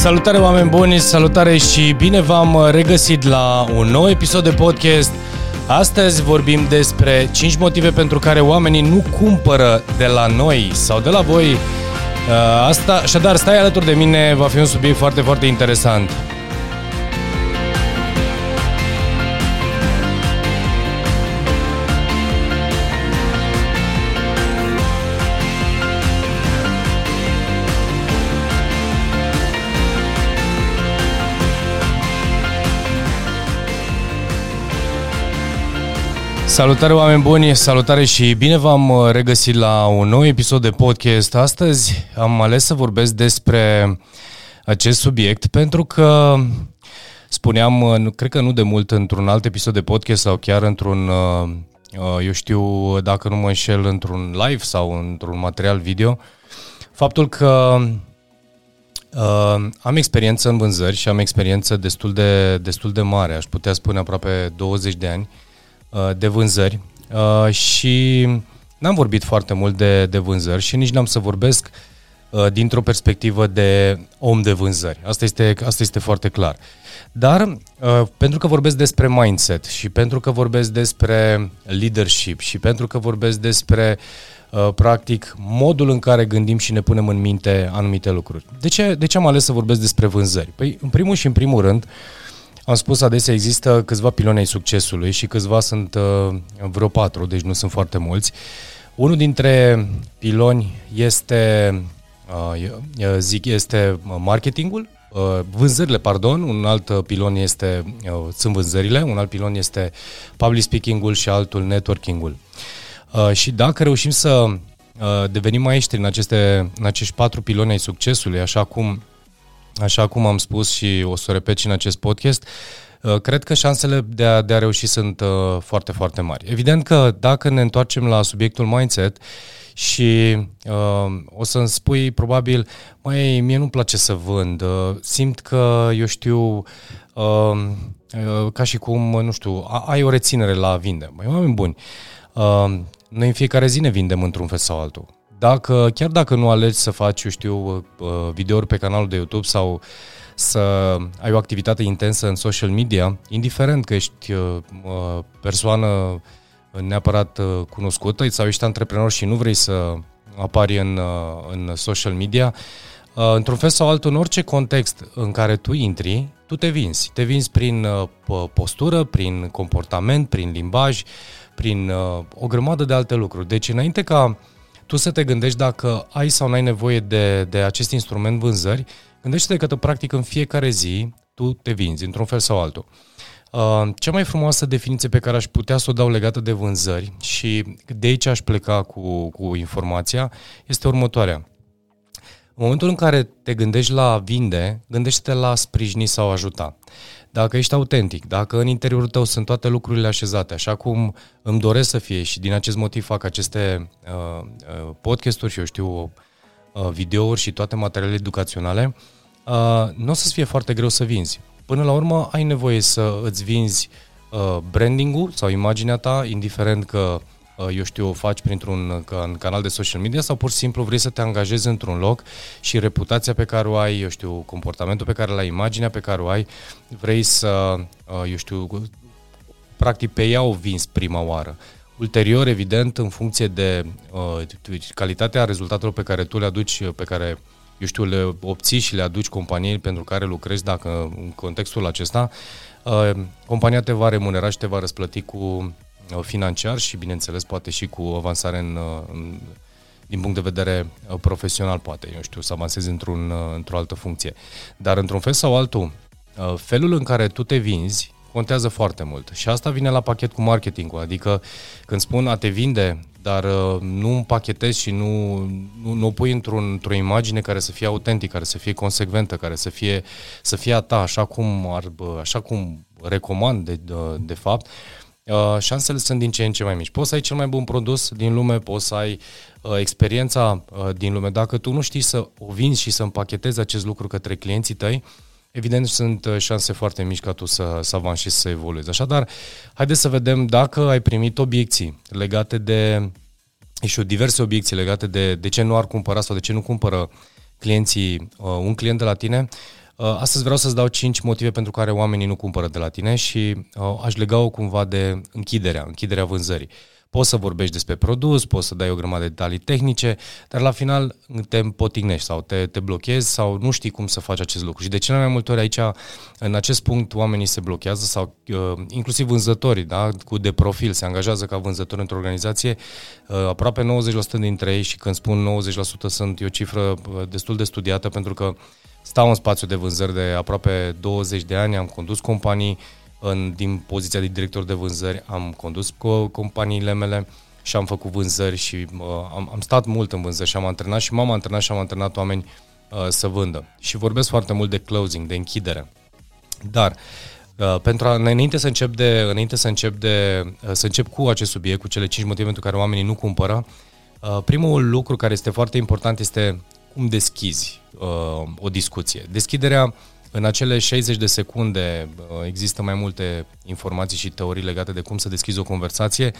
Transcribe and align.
Salutare 0.00 0.38
oameni 0.38 0.68
buni, 0.68 0.98
salutare 0.98 1.56
și 1.56 1.92
bine 1.92 2.20
v-am 2.20 2.68
regăsit 2.70 3.22
la 3.22 3.66
un 3.74 3.86
nou 3.86 4.08
episod 4.08 4.44
de 4.44 4.50
podcast. 4.50 5.10
Astăzi 5.66 6.22
vorbim 6.22 6.66
despre 6.68 7.28
5 7.32 7.56
motive 7.56 7.90
pentru 7.90 8.18
care 8.18 8.40
oamenii 8.40 8.80
nu 8.80 9.04
cumpără 9.18 9.82
de 9.96 10.06
la 10.06 10.26
noi 10.26 10.70
sau 10.72 11.00
de 11.00 11.08
la 11.08 11.20
voi. 11.20 11.44
Uh, 11.44 11.58
asta, 12.68 12.92
așadar, 13.02 13.36
stai 13.36 13.58
alături 13.58 13.84
de 13.84 13.92
mine, 13.92 14.34
va 14.36 14.46
fi 14.46 14.58
un 14.58 14.66
subiect 14.66 14.96
foarte, 14.96 15.20
foarte 15.20 15.46
interesant. 15.46 16.10
Salutare 36.50 36.92
oameni 36.92 37.22
buni, 37.22 37.56
salutare 37.56 38.04
și 38.04 38.34
bine 38.34 38.56
v-am 38.56 38.90
uh, 38.90 39.10
regăsit 39.10 39.54
la 39.54 39.86
un 39.86 40.08
nou 40.08 40.26
episod 40.26 40.62
de 40.62 40.70
podcast. 40.70 41.34
Astăzi 41.34 42.06
am 42.16 42.40
ales 42.42 42.64
să 42.64 42.74
vorbesc 42.74 43.12
despre 43.12 43.98
acest 44.64 45.00
subiect 45.00 45.46
pentru 45.46 45.84
că 45.84 46.36
spuneam, 47.28 47.82
uh, 47.82 48.12
cred 48.16 48.30
că 48.30 48.40
nu 48.40 48.52
de 48.52 48.62
mult, 48.62 48.90
într-un 48.90 49.28
alt 49.28 49.44
episod 49.44 49.74
de 49.74 49.82
podcast 49.82 50.22
sau 50.22 50.36
chiar 50.36 50.62
într-un, 50.62 51.08
uh, 51.08 52.24
eu 52.24 52.32
știu, 52.32 53.00
dacă 53.00 53.28
nu 53.28 53.36
mă 53.36 53.46
înșel, 53.46 53.84
într-un 53.84 54.34
live 54.46 54.62
sau 54.62 54.98
într-un 54.98 55.38
material 55.38 55.78
video, 55.78 56.18
faptul 56.92 57.28
că 57.28 57.78
Uh, 59.16 59.68
am 59.80 59.96
experiență 59.96 60.48
în 60.48 60.58
vânzări 60.58 60.96
și 60.96 61.08
am 61.08 61.18
experiență 61.18 61.76
destul 61.76 62.12
de, 62.12 62.58
destul 62.58 62.92
de 62.92 63.02
mare, 63.02 63.34
aș 63.34 63.44
putea 63.44 63.72
spune 63.72 63.98
aproape 63.98 64.52
20 64.56 64.94
de 64.94 65.08
ani. 65.08 65.28
Uh, 65.30 65.38
Uh, 65.38 65.49
de 66.16 66.26
vânzări 66.26 66.78
uh, 67.12 67.52
și 67.52 68.26
n-am 68.78 68.94
vorbit 68.94 69.24
foarte 69.24 69.54
mult 69.54 69.76
de, 69.76 70.06
de 70.06 70.18
vânzări 70.18 70.62
și 70.62 70.76
nici 70.76 70.90
n-am 70.90 71.04
să 71.04 71.18
vorbesc 71.18 71.70
uh, 72.30 72.52
dintr-o 72.52 72.80
perspectivă 72.80 73.46
de 73.46 74.00
om 74.18 74.42
de 74.42 74.52
vânzări. 74.52 75.00
Asta 75.04 75.24
este, 75.24 75.54
asta 75.64 75.82
este 75.82 75.98
foarte 75.98 76.28
clar. 76.28 76.56
Dar 77.12 77.58
pentru 78.16 78.38
că 78.38 78.46
vorbesc 78.46 78.76
despre 78.76 79.08
mindset 79.08 79.64
și 79.64 79.88
pentru 79.88 80.20
că 80.20 80.30
vorbesc 80.30 80.70
despre 80.70 81.50
leadership 81.62 82.40
și 82.40 82.58
pentru 82.58 82.86
că 82.86 82.98
vorbesc 82.98 83.38
despre 83.38 83.98
practic 84.74 85.34
modul 85.38 85.90
în 85.90 85.98
care 85.98 86.24
gândim 86.24 86.58
și 86.58 86.72
ne 86.72 86.80
punem 86.80 87.08
în 87.08 87.20
minte 87.20 87.70
anumite 87.72 88.10
lucruri. 88.10 88.44
De 88.60 88.68
ce, 88.68 88.94
de 88.94 89.06
ce 89.06 89.16
am 89.16 89.26
ales 89.26 89.44
să 89.44 89.52
vorbesc 89.52 89.80
despre 89.80 90.06
vânzări? 90.06 90.52
Păi, 90.54 90.78
în 90.80 90.88
primul 90.88 91.14
și 91.14 91.26
în 91.26 91.32
primul 91.32 91.60
rând, 91.60 91.84
uh, 91.84 91.90
am 92.64 92.74
spus 92.74 93.00
adesea, 93.00 93.34
există 93.34 93.82
câțiva 93.82 94.10
piloni 94.10 94.38
ai 94.38 94.46
succesului 94.46 95.10
și 95.10 95.26
câțiva 95.26 95.60
sunt 95.60 95.94
uh, 95.94 96.36
vreo 96.70 96.88
patru, 96.88 97.26
deci 97.26 97.40
nu 97.40 97.52
sunt 97.52 97.70
foarte 97.70 97.98
mulți. 97.98 98.32
Unul 98.94 99.16
dintre 99.16 99.86
piloni 100.18 100.74
este, 100.94 101.74
uh, 102.52 103.16
zic, 103.18 103.44
este 103.44 104.00
marketingul, 104.18 104.88
uh, 105.10 105.40
vânzările, 105.50 105.98
pardon, 105.98 106.42
un 106.42 106.64
alt 106.64 106.90
pilon 107.06 107.36
este, 107.36 107.94
uh, 108.04 108.28
sunt 108.36 108.54
vânzările, 108.54 109.02
un 109.02 109.18
alt 109.18 109.28
pilon 109.28 109.54
este 109.54 109.92
public 110.36 110.62
speaking-ul 110.62 111.14
și 111.14 111.28
altul 111.28 111.62
networking-ul. 111.64 112.36
Uh, 113.12 113.32
și 113.32 113.50
dacă 113.50 113.82
reușim 113.82 114.10
să 114.10 114.30
uh, 114.30 115.30
devenim 115.30 115.62
maestri 115.62 115.98
în, 115.98 116.04
aceste, 116.04 116.70
în 116.78 116.84
acești 116.86 117.14
patru 117.14 117.42
piloni 117.42 117.70
ai 117.70 117.78
succesului, 117.78 118.40
așa 118.40 118.64
cum 118.64 119.02
așa 119.76 120.06
cum 120.06 120.26
am 120.26 120.38
spus 120.38 120.70
și 120.70 121.04
o 121.06 121.16
să 121.16 121.32
repet 121.32 121.58
și 121.58 121.66
în 121.66 121.72
acest 121.72 121.98
podcast, 121.98 122.48
uh, 123.02 123.20
cred 123.20 123.44
că 123.44 123.54
șansele 123.54 124.00
de 124.00 124.24
a, 124.24 124.42
de 124.42 124.54
a 124.54 124.58
reuși 124.58 124.86
sunt 124.86 125.20
uh, 125.20 125.28
foarte, 125.60 125.92
foarte 125.92 126.20
mari. 126.20 126.50
Evident 126.50 126.84
că 126.84 127.16
dacă 127.18 127.50
ne 127.50 127.60
întoarcem 127.60 128.06
la 128.06 128.22
subiectul 128.22 128.66
mindset 128.66 129.18
și 129.72 130.36
uh, 130.64 131.22
o 131.36 131.44
să-mi 131.44 131.68
spui 131.68 132.10
probabil, 132.10 132.66
mai 133.02 133.40
mie 133.40 133.56
nu-mi 133.56 133.70
place 133.70 133.96
să 133.96 134.14
vând, 134.14 134.62
uh, 134.62 134.96
simt 135.00 135.40
că, 135.40 135.90
eu 135.94 136.06
știu, 136.06 136.62
uh, 137.14 137.52
uh, 138.14 138.52
ca 138.52 138.64
și 138.64 138.76
cum, 138.76 139.00
nu 139.00 139.30
știu, 139.30 139.66
ai 139.86 140.02
o 140.02 140.10
reținere 140.10 140.54
la 140.54 140.68
a 140.68 140.76
vinde. 140.76 141.10
Mai 141.12 141.26
oameni 141.28 141.54
buni, 141.54 141.74
uh, 142.32 142.78
noi 143.08 143.26
în 143.26 143.32
fiecare 143.32 143.66
zi 143.66 143.80
ne 143.80 143.90
vindem 143.90 144.22
într-un 144.22 144.46
fel 144.46 144.58
sau 144.58 144.80
altul 144.80 145.19
dacă, 145.40 145.90
chiar 145.94 146.08
dacă 146.08 146.34
nu 146.34 146.50
alegi 146.50 146.76
să 146.76 146.90
faci, 146.90 147.22
eu 147.22 147.30
știu, 147.30 147.84
uh, 147.98 148.08
videouri 148.34 148.66
pe 148.66 148.76
canalul 148.76 149.08
de 149.08 149.16
YouTube 149.16 149.46
sau 149.46 149.80
să 150.34 150.58
ai 151.20 151.32
o 151.32 151.36
activitate 151.36 151.82
intensă 151.82 152.28
în 152.28 152.34
social 152.34 152.68
media, 152.68 153.18
indiferent 153.28 153.84
că 153.84 153.94
ești 153.94 154.32
uh, 154.32 154.58
persoană 155.40 156.20
neapărat 156.80 157.38
uh, 157.38 157.66
cunoscută 157.70 158.28
sau 158.28 158.46
ești 158.46 158.64
antreprenor 158.64 159.10
și 159.10 159.24
nu 159.24 159.34
vrei 159.34 159.54
să 159.54 159.94
apari 160.36 160.78
în, 160.78 161.00
în 161.50 161.74
social 161.74 162.12
media, 162.12 162.54
într-un 163.34 163.56
fel 163.56 163.68
sau 163.68 163.88
altul, 163.88 164.10
în 164.10 164.16
orice 164.16 164.42
context 164.42 165.04
în 165.14 165.30
care 165.30 165.56
tu 165.56 165.72
intri, 165.72 166.28
tu 166.46 166.56
te 166.56 166.68
vinzi. 166.68 167.10
Te 167.14 167.22
vinzi 167.22 167.50
prin 167.50 167.86
postură, 168.52 169.04
prin 169.04 169.48
comportament, 169.48 170.28
prin 170.28 170.50
limbaj, 170.50 171.02
prin 171.54 171.90
o 172.34 172.46
grămadă 172.46 172.84
de 172.84 172.94
alte 172.94 173.14
lucruri. 173.14 173.48
Deci, 173.48 173.68
înainte 173.68 174.02
ca 174.02 174.36
tu 174.90 174.96
să 174.96 175.10
te 175.10 175.24
gândești 175.24 175.58
dacă 175.58 176.06
ai 176.12 176.28
sau 176.28 176.48
nu 176.48 176.54
ai 176.54 176.62
nevoie 176.62 177.00
de, 177.00 177.44
de 177.44 177.58
acest 177.58 177.90
instrument 177.90 178.40
vânzări, 178.40 178.84
gândește-te 179.22 179.66
că, 179.66 179.76
practic, 179.76 180.12
în 180.12 180.22
fiecare 180.22 180.70
zi 180.70 181.14
tu 181.34 181.52
te 181.52 181.72
vinzi, 181.72 182.04
într-un 182.04 182.24
fel 182.24 182.38
sau 182.38 182.60
altul. 182.60 182.84
Uh, 183.52 183.88
cea 183.98 184.10
mai 184.10 184.24
frumoasă 184.24 184.66
definiție 184.66 185.08
pe 185.08 185.18
care 185.18 185.36
aș 185.36 185.46
putea 185.46 185.76
să 185.76 185.90
o 185.90 185.92
dau 185.92 186.10
legată 186.10 186.40
de 186.40 186.52
vânzări 186.52 187.12
și 187.20 187.76
de 187.86 188.06
aici 188.06 188.26
aș 188.26 188.40
pleca 188.40 188.82
cu, 188.82 189.30
cu 189.30 189.54
informația 189.54 190.32
este 190.66 190.88
următoarea. 190.88 191.48
În 192.54 192.62
momentul 192.62 192.88
în 192.88 192.94
care 192.94 193.22
te 193.42 193.54
gândești 193.54 193.92
la 193.92 194.18
vinde, 194.24 194.80
gândește-te 194.88 195.32
la 195.32 195.54
sprijini 195.54 196.06
sau 196.06 196.30
ajuta 196.30 196.76
dacă 197.30 197.56
ești 197.56 197.74
autentic, 197.74 198.26
dacă 198.26 198.60
în 198.60 198.66
interiorul 198.66 199.08
tău 199.08 199.24
sunt 199.24 199.46
toate 199.46 199.68
lucrurile 199.68 200.06
așezate, 200.06 200.54
așa 200.54 200.74
cum 200.74 201.14
îmi 201.42 201.60
doresc 201.60 201.90
să 201.90 201.98
fie 201.98 202.22
și 202.22 202.40
din 202.40 202.52
acest 202.52 202.76
motiv 202.76 203.04
fac 203.04 203.24
aceste 203.24 203.90
uh, 204.04 204.44
uh, 204.86 204.94
podcasturi 205.00 205.52
și 205.52 205.58
eu 205.58 205.64
știu 205.64 206.12
uh, 206.72 206.88
videouri 206.90 207.40
și 207.40 207.52
toate 207.52 207.76
materialele 207.76 208.18
educaționale, 208.20 208.94
uh, 209.46 209.88
nu 209.96 210.10
o 210.10 210.12
să-ți 210.12 210.32
fie 210.32 210.44
foarte 210.44 210.74
greu 210.74 210.88
să 210.88 211.04
vinzi. 211.04 211.40
Până 211.66 211.82
la 211.82 211.92
urmă 211.92 212.28
ai 212.32 212.42
nevoie 212.42 212.80
să 212.80 213.20
îți 213.22 213.44
vinzi 213.44 213.88
uh, 214.30 214.58
branding-ul 214.70 215.30
sau 215.30 215.48
imaginea 215.48 215.96
ta, 215.96 216.24
indiferent 216.28 216.84
că 216.84 217.20
Uh, 217.20 217.39
eu 217.68 217.82
știu, 217.84 218.08
o 218.08 218.12
faci 218.12 218.40
printr-un 218.40 219.04
canal 219.38 219.62
de 219.62 219.68
social 219.68 220.00
media 220.00 220.20
sau 220.20 220.36
pur 220.36 220.50
și 220.50 220.56
simplu 220.56 220.82
vrei 220.82 220.98
să 220.98 221.10
te 221.10 221.20
angajezi 221.20 221.68
într-un 221.68 221.98
loc 221.98 222.22
și 222.60 222.78
reputația 222.78 223.34
pe 223.34 223.44
care 223.44 223.68
o 223.68 223.76
ai, 223.76 224.00
eu 224.00 224.08
știu, 224.08 224.32
comportamentul 224.32 225.06
pe 225.06 225.12
care 225.12 225.32
l-ai, 225.32 225.46
imaginea 225.46 225.90
pe 225.90 226.00
care 226.00 226.22
o 226.22 226.28
ai, 226.28 226.46
vrei 227.00 227.22
să, 227.22 227.76
uh, 227.78 228.30
eu 228.30 228.36
știu, 228.36 228.68
practic 229.76 230.10
pe 230.10 230.24
ea 230.24 230.42
o 230.42 230.52
vinzi 230.52 230.88
prima 230.92 231.20
oară. 231.20 231.56
Ulterior, 231.98 232.46
evident, 232.46 232.98
în 232.98 233.08
funcție 233.08 233.46
de 233.46 233.86
uh, 234.10 234.82
calitatea 234.94 235.44
rezultatelor 235.44 235.92
pe 235.92 236.02
care 236.02 236.24
tu 236.24 236.38
le 236.38 236.44
aduci, 236.44 236.82
pe 236.96 237.04
care, 237.04 237.38
eu 237.78 237.86
știu, 237.86 238.04
le 238.04 238.36
obții 238.40 238.78
și 238.78 238.94
le 238.94 239.02
aduci 239.02 239.28
companiei 239.28 239.78
pentru 239.78 240.04
care 240.04 240.24
lucrezi, 240.24 240.64
dacă 240.64 241.12
în 241.16 241.32
contextul 241.34 241.86
acesta, 241.86 242.30
uh, 242.84 243.10
compania 243.46 243.80
te 243.80 243.92
va 243.92 244.08
remunera 244.08 244.50
și 244.50 244.58
te 244.58 244.66
va 244.66 244.78
răsplăti 244.78 245.22
cu 245.22 245.36
Uh, 245.36 245.89
financiar 246.22 246.78
și, 246.78 246.96
bineînțeles, 246.96 247.44
poate 247.44 247.70
și 247.70 247.86
cu 247.86 248.02
avansare 248.02 248.58
în, 248.58 248.76
uh, 248.76 249.02
în 249.12 249.40
din 250.06 250.20
punct 250.20 250.34
de 250.34 250.40
vedere 250.40 250.86
uh, 251.08 251.16
profesional, 251.20 251.78
poate, 251.78 252.08
eu 252.14 252.22
știu, 252.22 252.40
să 252.40 252.52
avansezi 252.52 252.88
într-un, 252.88 253.32
într-o 253.54 253.76
altă 253.76 253.94
funcție. 253.94 254.34
Dar, 254.76 254.96
într-un 254.96 255.20
fel 255.20 255.32
sau 255.32 255.56
altul, 255.56 255.92
felul 256.56 256.92
în 256.92 257.02
care 257.02 257.26
tu 257.26 257.44
te 257.44 257.56
vinzi 257.56 258.14
contează 258.32 258.68
foarte 258.68 259.02
mult. 259.02 259.30
Și 259.34 259.48
asta 259.48 259.70
vine 259.70 259.90
la 259.90 260.00
pachet 260.00 260.32
cu 260.32 260.42
marketingul, 260.42 261.00
adică 261.00 261.42
când 261.86 262.00
spun 262.00 262.26
a 262.26 262.36
te 262.36 262.48
vinde, 262.48 263.00
dar 263.22 263.44
nu 263.80 264.08
împachetezi 264.16 264.80
și 264.80 264.90
nu, 264.90 265.36
nu, 265.82 265.92
nu 265.92 266.06
o 266.06 266.10
pui 266.10 266.32
într-un, 266.32 266.70
într-o 266.70 266.94
imagine 266.94 267.40
care 267.40 267.58
să 267.58 267.72
fie 267.72 267.86
autentică, 267.86 268.32
care 268.32 268.44
să 268.44 268.58
fie 268.58 268.72
consecventă, 268.72 269.36
care 269.36 269.54
să 269.54 269.70
fie, 269.70 270.02
să 270.42 270.56
fie 270.56 270.74
a 270.74 270.80
ta, 270.80 271.00
așa 271.00 271.24
cum, 271.24 271.66
ar, 271.70 271.92
așa 272.20 272.40
cum 272.40 272.86
recomand 273.02 273.64
de, 273.64 273.80
de, 273.84 273.94
de 274.20 274.34
fapt, 274.34 274.66
uh, 274.66 274.72
șansele 275.58 275.98
sunt 275.98 276.18
din 276.18 276.30
ce 276.30 276.44
în 276.44 276.52
ce 276.52 276.64
mai 276.64 276.74
mici. 276.74 276.90
Poți 276.90 277.08
să 277.08 277.14
ai 277.14 277.20
cel 277.20 277.36
mai 277.36 277.46
bun 277.46 277.64
produs 277.64 278.08
din 278.08 278.34
lume, 278.34 278.58
poți 278.58 278.86
să 278.86 278.94
ai 278.94 279.18
uh, 279.60 279.76
experiența 279.78 280.64
uh, 280.70 280.94
din 280.96 281.12
lume. 281.12 281.30
Dacă 281.30 281.58
tu 281.58 281.72
nu 281.72 281.80
știi 281.80 282.00
să 282.00 282.28
o 282.38 282.52
vinzi 282.52 282.80
și 282.80 282.90
să 282.90 283.02
împachetezi 283.02 283.60
acest 283.60 283.84
lucru 283.84 284.06
către 284.06 284.36
clienții 284.36 284.74
tăi, 284.74 285.02
evident 285.50 285.86
sunt 285.86 286.24
uh, 286.24 286.38
șanse 286.38 286.72
foarte 286.72 287.02
mici 287.02 287.20
ca 287.20 287.32
tu 287.32 287.44
să, 287.44 287.78
să 287.82 287.96
avansi 287.96 288.22
și 288.22 288.30
să 288.30 288.48
evoluezi. 288.48 288.88
Așadar, 288.88 289.28
haideți 289.74 290.00
să 290.00 290.08
vedem 290.08 290.46
dacă 290.46 290.80
ai 290.88 291.00
primit 291.00 291.38
obiecții 291.38 292.00
legate 292.08 292.58
de 292.58 293.10
și 293.86 294.00
diverse 294.00 294.42
obiecții 294.42 294.76
legate 294.76 295.06
de 295.06 295.34
de 295.34 295.48
ce 295.48 295.62
nu 295.62 295.76
ar 295.76 295.86
cumpăra 295.86 296.20
sau 296.20 296.34
de 296.34 296.40
ce 296.40 296.52
nu 296.52 296.62
cumpără 296.62 297.10
clienții 297.58 298.28
uh, 298.38 298.46
un 298.46 298.74
client 298.74 298.98
de 298.98 299.04
la 299.04 299.14
tine. 299.14 299.48
Astăzi 300.00 300.42
vreau 300.42 300.58
să-ți 300.58 300.74
dau 300.74 300.86
5 300.86 301.20
motive 301.20 301.50
pentru 301.50 301.72
care 301.72 301.90
oamenii 301.90 302.26
nu 302.26 302.36
cumpără 302.36 302.68
de 302.68 302.78
la 302.78 302.88
tine 302.88 303.14
și 303.14 303.56
aș 304.04 304.14
lega-o 304.14 304.50
cumva 304.50 304.84
de 304.84 305.20
închiderea, 305.32 305.84
închiderea 305.86 306.24
vânzării. 306.24 306.68
Poți 307.10 307.28
să 307.28 307.36
vorbești 307.36 307.72
despre 307.72 307.94
produs, 307.94 308.44
poți 308.44 308.66
să 308.66 308.74
dai 308.74 308.90
o 308.90 308.94
grămadă 308.94 309.22
de 309.22 309.28
detalii 309.28 309.58
tehnice, 309.58 310.16
dar 310.48 310.60
la 310.60 310.70
final 310.70 311.16
te 311.48 311.58
împotignești 311.58 312.24
sau 312.24 312.40
te, 312.40 312.66
te 312.66 312.80
blochezi 312.80 313.32
sau 313.32 313.58
nu 313.60 313.70
știi 313.70 313.90
cum 313.90 314.06
să 314.06 314.20
faci 314.20 314.40
acest 314.40 314.64
lucru. 314.64 314.82
Și 314.82 314.88
de 314.88 314.98
cele 314.98 315.18
mai 315.18 315.28
multe 315.28 315.52
ori 315.52 315.60
aici, 315.60 315.78
în 316.38 316.54
acest 316.54 316.82
punct, 316.82 317.14
oamenii 317.14 317.46
se 317.46 317.60
blochează 317.60 318.04
sau 318.04 318.36
uh, 318.48 318.56
inclusiv 318.88 319.26
vânzătorii, 319.26 319.84
da, 319.84 320.08
cu 320.24 320.38
de 320.38 320.52
profil, 320.52 320.92
se 320.92 321.04
angajează 321.04 321.46
ca 321.46 321.56
vânzători 321.56 322.00
într-o 322.00 322.16
organizație, 322.16 322.76
uh, 323.28 323.36
aproape 323.36 323.82
90% 323.82 324.38
dintre 324.38 324.74
ei 324.74 324.82
și 324.82 324.96
când 324.96 325.14
spun 325.14 325.62
90% 326.06 326.06
sunt 326.06 326.40
e 326.40 326.44
o 326.44 326.48
cifră 326.48 326.80
uh, 326.80 327.28
destul 327.28 327.56
de 327.56 327.64
studiată 327.64 328.08
pentru 328.08 328.34
că 328.34 328.54
stau 329.10 329.28
în 329.28 329.34
spațiu 329.34 329.66
de 329.66 329.74
vânzări 329.74 330.14
de 330.14 330.34
aproape 330.36 330.96
20 331.00 331.42
de 331.42 331.54
ani, 331.54 331.76
am 331.76 331.86
condus 331.86 332.20
companii, 332.20 332.78
în, 333.20 333.52
din 333.56 333.78
poziția 333.78 334.20
de 334.20 334.26
director 334.26 334.64
de 334.64 334.72
vânzări, 334.72 335.22
am 335.26 335.54
condus 335.56 335.94
companiile 336.32 336.92
mele 336.92 337.26
și 337.62 337.76
am 337.76 337.86
făcut 337.86 338.10
vânzări 338.10 338.56
și 338.56 338.76
uh, 338.76 339.06
am, 339.34 339.50
am 339.52 339.60
stat 339.60 339.84
mult 339.86 340.12
în 340.12 340.22
vânzări 340.22 340.48
și 340.48 340.56
am 340.56 340.64
antrenat 340.64 341.00
și 341.00 341.12
m-am 341.12 341.30
antrenat 341.30 341.60
și 341.60 341.72
am 341.72 341.78
antrenat 341.78 342.16
oameni 342.16 342.44
uh, 342.90 343.06
să 343.08 343.28
vândă. 343.28 343.64
Și 343.78 343.96
vorbesc 343.96 344.28
foarte 344.28 344.52
mult 344.52 344.70
de 344.70 344.78
closing, 344.78 345.26
de 345.26 345.34
închidere. 345.34 345.92
Dar 346.70 346.96
uh, 347.56 347.80
pentru 347.82 348.08
a, 348.08 348.14
înainte 348.14 348.56
să 348.56 348.66
încep 348.66 348.96
de, 348.96 349.20
înainte 349.20 349.56
să 349.56 349.68
încep 349.68 349.94
de, 349.94 350.44
uh, 350.46 350.70
să 350.72 350.86
încep 350.86 351.08
cu 351.08 351.28
acest 351.28 351.50
subiect, 351.50 351.80
cu 351.80 351.88
cele 351.88 352.06
5 352.06 352.26
motive 352.26 352.44
pentru 352.44 352.62
care 352.62 352.76
oamenii 352.76 353.04
nu 353.04 353.14
cumpără, 353.14 353.66
uh, 354.20 354.38
primul 354.44 354.88
lucru 354.88 355.16
care 355.16 355.32
este 355.32 355.50
foarte 355.50 355.76
important 355.76 356.18
este 356.18 356.60
cum 356.92 357.06
deschizi 357.06 357.80
uh, 357.98 358.48
o 358.58 358.68
discuție. 358.68 359.26
Deschiderea 359.30 359.94
în 360.30 360.44
acele 360.44 360.78
60 360.78 361.16
de 361.16 361.26
secunde 361.26 362.08
uh, 362.16 362.46
există 362.46 362.82
mai 362.82 362.94
multe 362.94 363.46
informații 363.64 364.18
și 364.18 364.30
teorii 364.30 364.62
legate 364.62 364.92
de 364.92 365.00
cum 365.00 365.18
să 365.18 365.28
deschizi 365.28 365.58
o 365.58 365.62
conversație. 365.62 366.32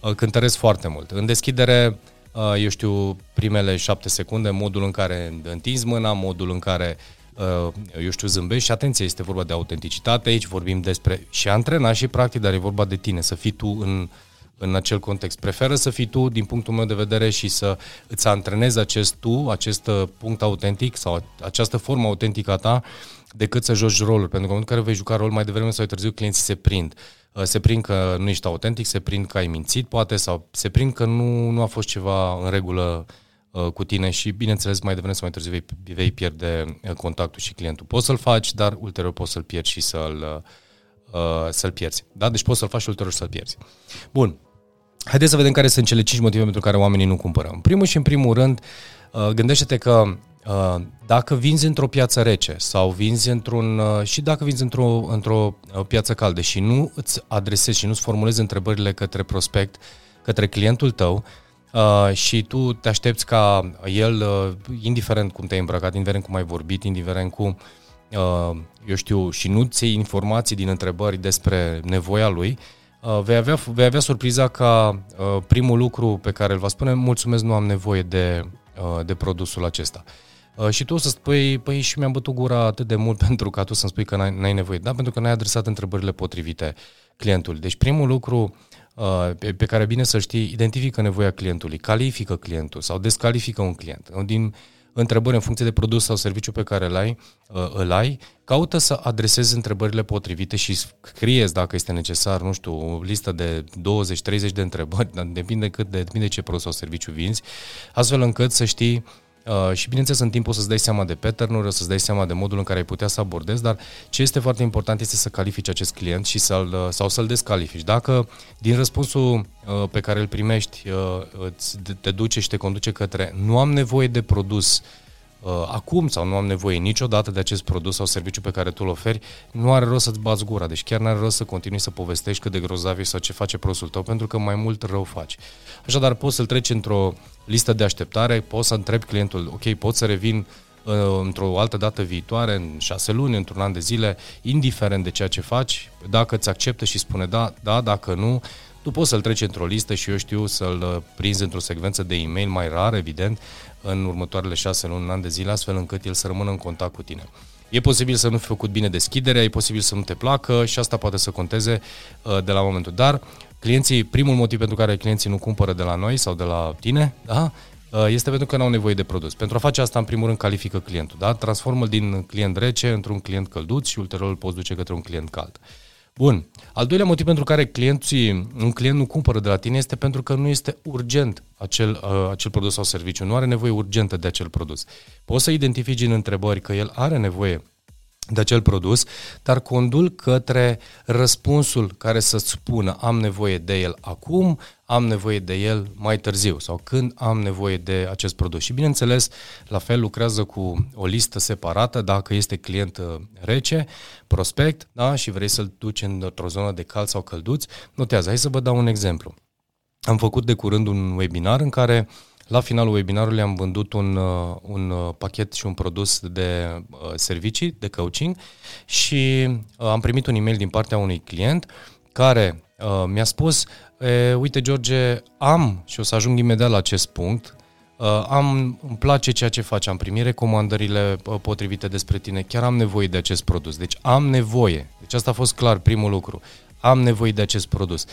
Uh, 0.00 0.14
cântăresc 0.14 0.56
foarte 0.56 0.88
mult. 0.88 1.10
În 1.10 1.26
deschidere, 1.26 1.98
uh, 2.32 2.54
eu 2.58 2.68
știu, 2.68 3.16
primele 3.32 3.76
7 3.76 4.08
secunde, 4.08 4.50
modul 4.50 4.82
în 4.82 4.90
care 4.90 5.40
întinzi 5.42 5.86
mâna, 5.86 6.12
modul 6.12 6.50
în 6.50 6.58
care 6.58 6.96
eu 8.02 8.10
știu, 8.10 8.28
zâmbești 8.28 8.64
și 8.64 8.72
atenție, 8.72 9.04
este 9.04 9.22
vorba 9.22 9.44
de 9.44 9.52
autenticitate 9.52 10.28
aici, 10.28 10.46
vorbim 10.46 10.80
despre 10.80 11.26
și 11.30 11.48
antrenat 11.48 11.94
și 11.94 12.08
practic, 12.08 12.40
dar 12.40 12.52
e 12.52 12.56
vorba 12.56 12.84
de 12.84 12.96
tine, 12.96 13.20
să 13.20 13.34
fii 13.34 13.50
tu 13.50 13.78
în, 13.80 14.08
în 14.62 14.74
acel 14.74 14.98
context. 14.98 15.38
Preferă 15.38 15.74
să 15.74 15.90
fii 15.90 16.06
tu, 16.06 16.28
din 16.28 16.44
punctul 16.44 16.74
meu 16.74 16.84
de 16.84 16.94
vedere, 16.94 17.30
și 17.30 17.48
să 17.48 17.78
îți 18.06 18.28
antrenezi 18.28 18.78
acest 18.78 19.14
tu, 19.14 19.50
acest 19.50 19.90
punct 20.18 20.42
autentic 20.42 20.96
sau 20.96 21.24
această 21.40 21.76
formă 21.76 22.06
autentică 22.06 22.50
a 22.52 22.56
ta, 22.56 22.82
decât 23.32 23.64
să 23.64 23.74
joci 23.74 24.02
rolul. 24.02 24.28
Pentru 24.28 24.30
că 24.30 24.36
în 24.36 24.42
momentul 24.42 24.56
în 24.68 24.76
care 24.76 24.80
vei 24.80 24.94
juca 24.94 25.16
rol 25.16 25.30
mai 25.30 25.44
devreme 25.44 25.70
sau 25.70 25.76
mai 25.78 25.86
târziu, 25.86 26.12
clienții 26.12 26.42
se 26.42 26.54
prind. 26.54 26.94
Uh, 27.32 27.42
se 27.42 27.60
prind 27.60 27.82
că 27.82 28.16
nu 28.18 28.28
ești 28.28 28.46
autentic, 28.46 28.86
se 28.86 29.00
prind 29.00 29.26
că 29.26 29.38
ai 29.38 29.46
mințit, 29.46 29.88
poate, 29.88 30.16
sau 30.16 30.48
se 30.50 30.68
prind 30.68 30.92
că 30.92 31.04
nu, 31.04 31.50
nu 31.50 31.62
a 31.62 31.66
fost 31.66 31.88
ceva 31.88 32.44
în 32.44 32.50
regulă 32.50 33.06
uh, 33.50 33.66
cu 33.72 33.84
tine 33.84 34.10
și, 34.10 34.30
bineînțeles, 34.30 34.80
mai 34.80 34.94
devreme 34.94 35.14
sau 35.14 35.22
mai 35.22 35.30
târziu 35.30 35.50
vei, 35.50 35.94
vei 35.94 36.12
pierde 36.12 36.78
uh, 36.82 36.92
contactul 36.92 37.40
și 37.40 37.54
clientul. 37.54 37.86
Poți 37.86 38.06
să-l 38.06 38.16
faci, 38.16 38.54
dar 38.54 38.76
ulterior 38.78 39.12
poți 39.12 39.32
să-l 39.32 39.42
pierzi 39.42 39.70
și 39.70 39.80
să-l, 39.80 40.44
uh, 41.12 41.48
să-l 41.50 41.72
pierzi. 41.72 42.04
Da? 42.12 42.28
Deci 42.28 42.42
poți 42.42 42.58
să-l 42.58 42.68
faci 42.68 42.80
și 42.80 42.88
ulterior 42.88 43.14
să-l 43.14 43.28
pierzi. 43.28 43.56
Bun. 44.10 44.36
Haideți 45.04 45.30
să 45.30 45.36
vedem 45.36 45.52
care 45.52 45.68
sunt 45.68 45.86
cele 45.86 46.02
5 46.02 46.20
motive 46.20 46.42
pentru 46.42 46.60
care 46.60 46.76
oamenii 46.76 47.06
nu 47.06 47.16
cumpără. 47.16 47.48
În 47.52 47.60
primul 47.60 47.86
și 47.86 47.96
în 47.96 48.02
primul 48.02 48.34
rând, 48.34 48.60
gândește-te 49.34 49.76
că 49.76 50.16
Uh, 50.46 50.82
dacă 51.06 51.34
vinzi 51.34 51.66
într-o 51.66 51.86
piață 51.86 52.22
rece 52.22 52.54
sau 52.58 52.90
vinzi 52.90 53.28
într-un 53.30 53.78
uh, 53.78 54.02
și 54.02 54.20
dacă 54.20 54.44
vinzi 54.44 54.62
într-o, 54.62 55.06
într-o 55.08 55.54
uh, 55.76 55.84
piață 55.86 56.14
caldă 56.14 56.40
și 56.40 56.60
nu 56.60 56.92
îți 56.94 57.22
adresezi 57.28 57.78
și 57.78 57.86
nu-ți 57.86 58.00
formulezi 58.00 58.40
întrebările 58.40 58.92
către 58.92 59.22
prospect, 59.22 59.76
către 60.22 60.48
clientul 60.48 60.90
tău 60.90 61.24
și 62.12 62.42
tu 62.42 62.72
te 62.72 62.88
aștepți 62.88 63.26
ca 63.26 63.70
el, 63.84 64.24
indiferent 64.80 65.32
cum 65.32 65.46
te-ai 65.46 65.60
îmbrăcat, 65.60 65.92
indiferent 65.92 66.24
cum 66.24 66.34
ai 66.34 66.44
vorbit, 66.44 66.84
indiferent 66.84 67.32
cum, 67.32 67.56
eu 68.86 68.94
știu, 68.94 69.30
și 69.30 69.48
nu 69.48 69.64
ți 69.64 69.92
informații 69.92 70.56
din 70.56 70.68
întrebări 70.68 71.16
despre 71.16 71.80
nevoia 71.84 72.28
lui, 72.28 72.58
vei 73.22 73.36
avea, 73.36 73.54
vei 73.54 73.84
avea 73.84 74.00
surpriza 74.00 74.48
ca 74.48 75.02
primul 75.46 75.78
lucru 75.78 76.18
pe 76.22 76.30
care 76.30 76.52
îl 76.52 76.58
va 76.58 76.68
spune, 76.68 76.94
mulțumesc, 76.94 77.44
nu 77.44 77.54
am 77.54 77.66
nevoie 77.66 78.02
de, 78.02 78.42
de 79.04 79.14
produsul 79.14 79.64
acesta. 79.64 80.04
Uh, 80.60 80.70
și 80.70 80.84
tu 80.84 80.94
o 80.94 80.98
să 80.98 81.08
spui, 81.08 81.58
păi 81.58 81.80
și 81.80 81.98
mi-am 81.98 82.12
bătut 82.12 82.34
gura 82.34 82.64
atât 82.64 82.86
de 82.86 82.96
mult 82.96 83.18
pentru 83.26 83.50
ca 83.50 83.64
tu 83.64 83.74
să-mi 83.74 83.90
spui 83.90 84.04
că 84.04 84.16
n-ai, 84.16 84.36
n-ai 84.38 84.52
nevoie. 84.52 84.78
Da, 84.78 84.94
pentru 84.94 85.12
că 85.12 85.20
n-ai 85.20 85.30
adresat 85.30 85.66
întrebările 85.66 86.12
potrivite 86.12 86.74
clientului. 87.16 87.60
Deci 87.60 87.76
primul 87.76 88.08
lucru 88.08 88.54
uh, 88.94 89.30
pe, 89.38 89.52
pe 89.52 89.66
care 89.66 89.86
bine 89.86 90.02
să 90.02 90.18
știi, 90.18 90.50
identifică 90.52 91.00
nevoia 91.00 91.30
clientului, 91.30 91.78
califică 91.78 92.36
clientul 92.36 92.80
sau 92.80 92.98
descalifică 92.98 93.62
un 93.62 93.74
client. 93.74 94.10
Din 94.24 94.54
întrebări 94.92 95.34
în 95.34 95.42
funcție 95.42 95.64
de 95.64 95.72
produs 95.72 96.04
sau 96.04 96.16
serviciu 96.16 96.52
pe 96.52 96.62
care 96.62 96.84
îl 96.84 96.96
ai, 96.96 97.18
uh, 97.48 97.70
îl 97.74 97.92
ai, 97.92 98.18
caută 98.44 98.78
să 98.78 99.00
adresezi 99.02 99.54
întrebările 99.54 100.02
potrivite 100.02 100.56
și 100.56 100.74
scrieți 100.74 101.52
dacă 101.52 101.76
este 101.76 101.92
necesar, 101.92 102.40
nu 102.40 102.52
știu, 102.52 102.96
o 102.96 103.02
listă 103.02 103.32
de 103.32 103.64
20-30 103.64 104.52
de 104.52 104.60
întrebări, 104.60 105.10
depinde, 105.32 105.68
cât 105.68 105.90
de, 105.90 106.02
depinde 106.02 106.28
ce 106.28 106.42
produs 106.42 106.62
sau 106.62 106.72
serviciu 106.72 107.12
vinzi, 107.12 107.42
astfel 107.92 108.20
încât 108.20 108.52
să 108.52 108.64
știi 108.64 108.94
Uh, 108.94 109.29
și 109.72 109.88
bineînțeles 109.88 110.20
în 110.20 110.30
timp 110.30 110.48
o 110.48 110.52
să-ți 110.52 110.68
dai 110.68 110.78
seama 110.78 111.04
de 111.04 111.14
pattern-uri, 111.14 111.66
o 111.66 111.70
să-ți 111.70 111.88
dai 111.88 112.00
seama 112.00 112.26
de 112.26 112.32
modul 112.32 112.58
în 112.58 112.64
care 112.64 112.78
ai 112.78 112.84
putea 112.84 113.06
să 113.06 113.20
abordezi, 113.20 113.62
dar 113.62 113.78
ce 114.08 114.22
este 114.22 114.38
foarte 114.38 114.62
important 114.62 115.00
este 115.00 115.16
să 115.16 115.28
califici 115.28 115.68
acest 115.68 115.94
client 115.94 116.26
și 116.26 116.38
să-l, 116.38 116.72
uh, 116.72 116.86
sau 116.90 117.08
să-l 117.08 117.26
descalifici. 117.26 117.82
Dacă 117.84 118.28
din 118.58 118.76
răspunsul 118.76 119.32
uh, 119.34 119.88
pe 119.90 120.00
care 120.00 120.20
îl 120.20 120.26
primești 120.26 120.88
uh, 120.88 121.52
te 122.00 122.10
duce 122.10 122.40
și 122.40 122.48
te 122.48 122.56
conduce 122.56 122.92
către 122.92 123.34
nu 123.44 123.58
am 123.58 123.72
nevoie 123.72 124.08
de 124.08 124.22
produs 124.22 124.78
uh, 124.78 124.84
uh, 125.40 125.52
acum 125.70 126.08
sau 126.08 126.24
nu 126.24 126.34
am 126.34 126.46
nevoie 126.46 126.78
niciodată 126.78 127.30
de 127.30 127.38
acest 127.38 127.62
produs 127.62 127.96
sau 127.96 128.06
serviciu 128.06 128.40
pe 128.40 128.50
care 128.50 128.70
tu 128.70 128.82
îl 128.84 128.90
oferi, 128.90 129.20
nu 129.50 129.72
are 129.72 129.84
rost 129.84 130.04
să-ți 130.04 130.20
bați 130.20 130.44
gura. 130.44 130.66
Deci 130.66 130.82
chiar 130.82 131.00
nu 131.00 131.06
are 131.06 131.18
rost 131.18 131.36
să 131.36 131.44
continui 131.44 131.80
să 131.80 131.90
povestești 131.90 132.42
cât 132.42 132.52
de 132.52 132.60
grozav 132.60 132.98
e 132.98 133.02
sau 133.02 133.20
ce 133.20 133.32
face 133.32 133.58
produsul 133.58 133.88
tău, 133.88 134.02
pentru 134.02 134.26
că 134.26 134.38
mai 134.38 134.54
mult 134.54 134.82
rău 134.82 135.04
faci. 135.04 135.36
Așadar, 135.86 136.14
poți 136.14 136.36
să-l 136.36 136.46
treci 136.46 136.70
într-o 136.70 137.14
listă 137.44 137.72
de 137.72 137.84
așteptare, 137.84 138.40
poți 138.40 138.68
să 138.68 138.74
întrebi 138.74 139.04
clientul, 139.04 139.50
ok, 139.52 139.74
pot 139.74 139.94
să 139.94 140.06
revin 140.06 140.46
uh, 140.84 140.94
într-o 141.22 141.58
altă 141.58 141.76
dată 141.76 142.02
viitoare, 142.02 142.54
în 142.54 142.78
șase 142.78 143.12
luni, 143.12 143.36
într-un 143.36 143.60
an 143.60 143.72
de 143.72 143.80
zile, 143.80 144.16
indiferent 144.42 145.04
de 145.04 145.10
ceea 145.10 145.28
ce 145.28 145.40
faci, 145.40 145.90
dacă 146.10 146.34
îți 146.34 146.48
acceptă 146.48 146.84
și 146.84 146.98
spune 146.98 147.26
da, 147.26 147.54
da, 147.62 147.80
dacă 147.80 148.14
nu, 148.14 148.42
tu 148.82 148.90
poți 148.90 149.08
să-l 149.08 149.20
treci 149.20 149.40
într-o 149.40 149.66
listă 149.66 149.94
și 149.94 150.10
eu 150.10 150.16
știu 150.16 150.46
să-l 150.46 150.82
uh, 150.82 151.02
prinzi 151.16 151.42
într-o 151.42 151.58
secvență 151.58 152.02
de 152.02 152.14
e-mail 152.14 152.48
mai 152.48 152.68
rar, 152.68 152.94
evident, 152.94 153.38
în 153.82 154.04
următoarele 154.04 154.54
șase 154.54 154.86
luni, 154.86 155.04
un 155.04 155.10
an 155.10 155.20
de 155.20 155.28
zile, 155.28 155.50
astfel 155.50 155.76
încât 155.76 156.04
el 156.04 156.14
să 156.14 156.26
rămână 156.26 156.50
în 156.50 156.56
contact 156.56 156.94
cu 156.94 157.02
tine. 157.02 157.28
E 157.68 157.80
posibil 157.80 158.14
să 158.14 158.28
nu 158.28 158.38
fi 158.38 158.46
făcut 158.46 158.70
bine 158.70 158.88
deschiderea, 158.88 159.42
e 159.42 159.48
posibil 159.48 159.80
să 159.80 159.94
nu 159.94 160.02
te 160.02 160.14
placă 160.14 160.64
și 160.64 160.78
asta 160.78 160.96
poate 160.96 161.16
să 161.16 161.30
conteze 161.30 161.80
uh, 162.22 162.44
de 162.44 162.52
la 162.52 162.62
momentul. 162.62 162.92
Dar 162.92 163.20
clienții, 163.58 164.04
primul 164.04 164.34
motiv 164.34 164.58
pentru 164.58 164.76
care 164.76 164.96
clienții 164.96 165.30
nu 165.30 165.38
cumpără 165.38 165.72
de 165.72 165.82
la 165.82 165.94
noi 165.94 166.16
sau 166.16 166.34
de 166.34 166.44
la 166.44 166.74
tine, 166.80 167.14
da? 167.26 167.52
Uh, 167.90 168.06
este 168.08 168.28
pentru 168.28 168.46
că 168.46 168.56
nu 168.56 168.62
au 168.62 168.68
nevoie 168.68 168.94
de 168.94 169.02
produs. 169.02 169.34
Pentru 169.34 169.56
a 169.56 169.60
face 169.60 169.80
asta, 169.80 169.98
în 169.98 170.04
primul 170.04 170.26
rând, 170.26 170.38
califică 170.38 170.80
clientul. 170.80 171.16
Da? 171.20 171.32
Transformă 171.34 171.86
din 171.86 172.22
client 172.22 172.56
rece 172.56 172.90
într-un 172.90 173.18
client 173.18 173.48
călduț 173.48 173.86
și 173.86 173.98
ulterior 173.98 174.28
îl 174.28 174.36
poți 174.36 174.56
duce 174.56 174.74
către 174.74 174.94
un 174.94 175.00
client 175.00 175.30
cald. 175.30 175.60
Bun. 176.14 176.46
Al 176.72 176.86
doilea 176.86 177.06
motiv 177.06 177.24
pentru 177.26 177.44
care 177.44 177.66
clienții, 177.66 178.48
un 178.60 178.70
client 178.70 178.98
nu 178.98 179.06
cumpără 179.06 179.40
de 179.40 179.48
la 179.48 179.56
tine 179.56 179.76
este 179.76 179.96
pentru 179.96 180.22
că 180.22 180.34
nu 180.34 180.48
este 180.48 180.76
urgent 180.82 181.42
acel, 181.56 181.90
uh, 181.90 182.30
acel 182.30 182.50
produs 182.50 182.74
sau 182.74 182.84
serviciu. 182.84 183.24
Nu 183.24 183.34
are 183.34 183.46
nevoie 183.46 183.70
urgentă 183.70 184.16
de 184.16 184.26
acel 184.26 184.48
produs. 184.48 184.84
Poți 185.24 185.44
să 185.44 185.50
identifici 185.50 186.00
în 186.00 186.12
întrebări 186.12 186.60
că 186.60 186.72
el 186.72 186.92
are 186.94 187.18
nevoie 187.18 187.62
de 188.30 188.40
acel 188.40 188.62
produs, 188.62 189.04
dar 189.42 189.60
condul 189.60 190.10
către 190.10 190.78
răspunsul 191.04 191.92
care 191.98 192.20
să-ți 192.20 192.50
spună 192.50 192.96
am 193.00 193.20
nevoie 193.20 193.58
de 193.58 193.80
el 193.80 193.96
acum, 194.00 194.58
am 194.84 195.06
nevoie 195.06 195.38
de 195.38 195.54
el 195.54 195.90
mai 195.94 196.18
târziu 196.18 196.58
sau 196.58 196.80
când 196.84 197.12
am 197.14 197.40
nevoie 197.40 197.76
de 197.76 198.08
acest 198.10 198.34
produs. 198.34 198.62
Și 198.62 198.72
bineînțeles, 198.72 199.28
la 199.68 199.78
fel 199.78 200.00
lucrează 200.00 200.44
cu 200.44 200.88
o 200.94 201.06
listă 201.06 201.38
separată 201.38 202.02
dacă 202.02 202.34
este 202.34 202.56
client 202.56 202.96
uh, 202.96 203.20
rece, 203.40 203.86
prospect, 204.26 204.88
da, 204.92 205.14
și 205.14 205.30
vrei 205.30 205.48
să-l 205.48 205.72
duci 205.78 206.02
într-o 206.02 206.48
zonă 206.48 206.72
de 206.72 206.82
cald 206.82 207.08
sau 207.08 207.22
călduț, 207.22 207.64
notează. 207.94 208.28
Hai 208.28 208.38
să 208.38 208.48
vă 208.48 208.60
dau 208.60 208.76
un 208.76 208.86
exemplu. 208.86 209.34
Am 210.00 210.16
făcut 210.16 210.46
de 210.46 210.54
curând 210.54 210.86
un 210.86 211.16
webinar 211.16 211.60
în 211.60 211.68
care 211.68 212.08
uh, 212.08 212.29
la 212.50 212.60
finalul 212.60 212.94
webinarului 212.94 213.40
am 213.40 213.54
vândut 213.54 213.92
un, 213.92 214.16
uh, 214.16 214.56
un 214.62 214.90
uh, 214.90 215.14
pachet 215.18 215.52
și 215.52 215.66
un 215.66 215.74
produs 215.74 216.20
de 216.20 216.82
uh, 216.90 217.12
servicii, 217.14 217.76
de 217.78 217.88
coaching 217.88 218.36
și 218.84 219.48
am 219.76 220.00
primit 220.00 220.26
un 220.26 220.34
e-mail 220.34 220.56
din 220.56 220.68
partea 220.68 220.98
unui 220.98 221.18
client 221.18 221.66
care 222.12 222.62
mi-a 223.06 223.24
spus, 223.24 223.64
uite 224.38 224.60
George, 224.60 225.22
am 225.38 225.82
și 225.84 226.00
o 226.00 226.02
să 226.02 226.14
ajung 226.14 226.38
imediat 226.38 226.70
la 226.70 226.76
acest 226.76 227.06
punct, 227.06 227.54
Uh, 227.96 228.06
am, 228.28 228.78
îmi 228.88 228.96
place 228.98 229.30
ceea 229.30 229.50
ce 229.50 229.60
faci, 229.60 229.86
am 229.86 229.96
primit 229.96 230.22
recomandările 230.22 231.16
uh, 231.26 231.40
potrivite 231.40 231.88
despre 231.88 232.18
tine, 232.18 232.42
chiar 232.42 232.62
am 232.62 232.76
nevoie 232.76 233.06
de 233.06 233.16
acest 233.16 233.42
produs. 233.42 233.76
Deci 233.76 233.96
am 234.02 234.26
nevoie. 234.26 234.86
Deci 235.00 235.14
asta 235.14 235.30
a 235.30 235.34
fost 235.34 235.54
clar 235.54 235.78
primul 235.78 236.10
lucru. 236.10 236.40
Am 236.80 237.00
nevoie 237.02 237.32
de 237.32 237.42
acest 237.42 237.66
produs. 237.66 238.04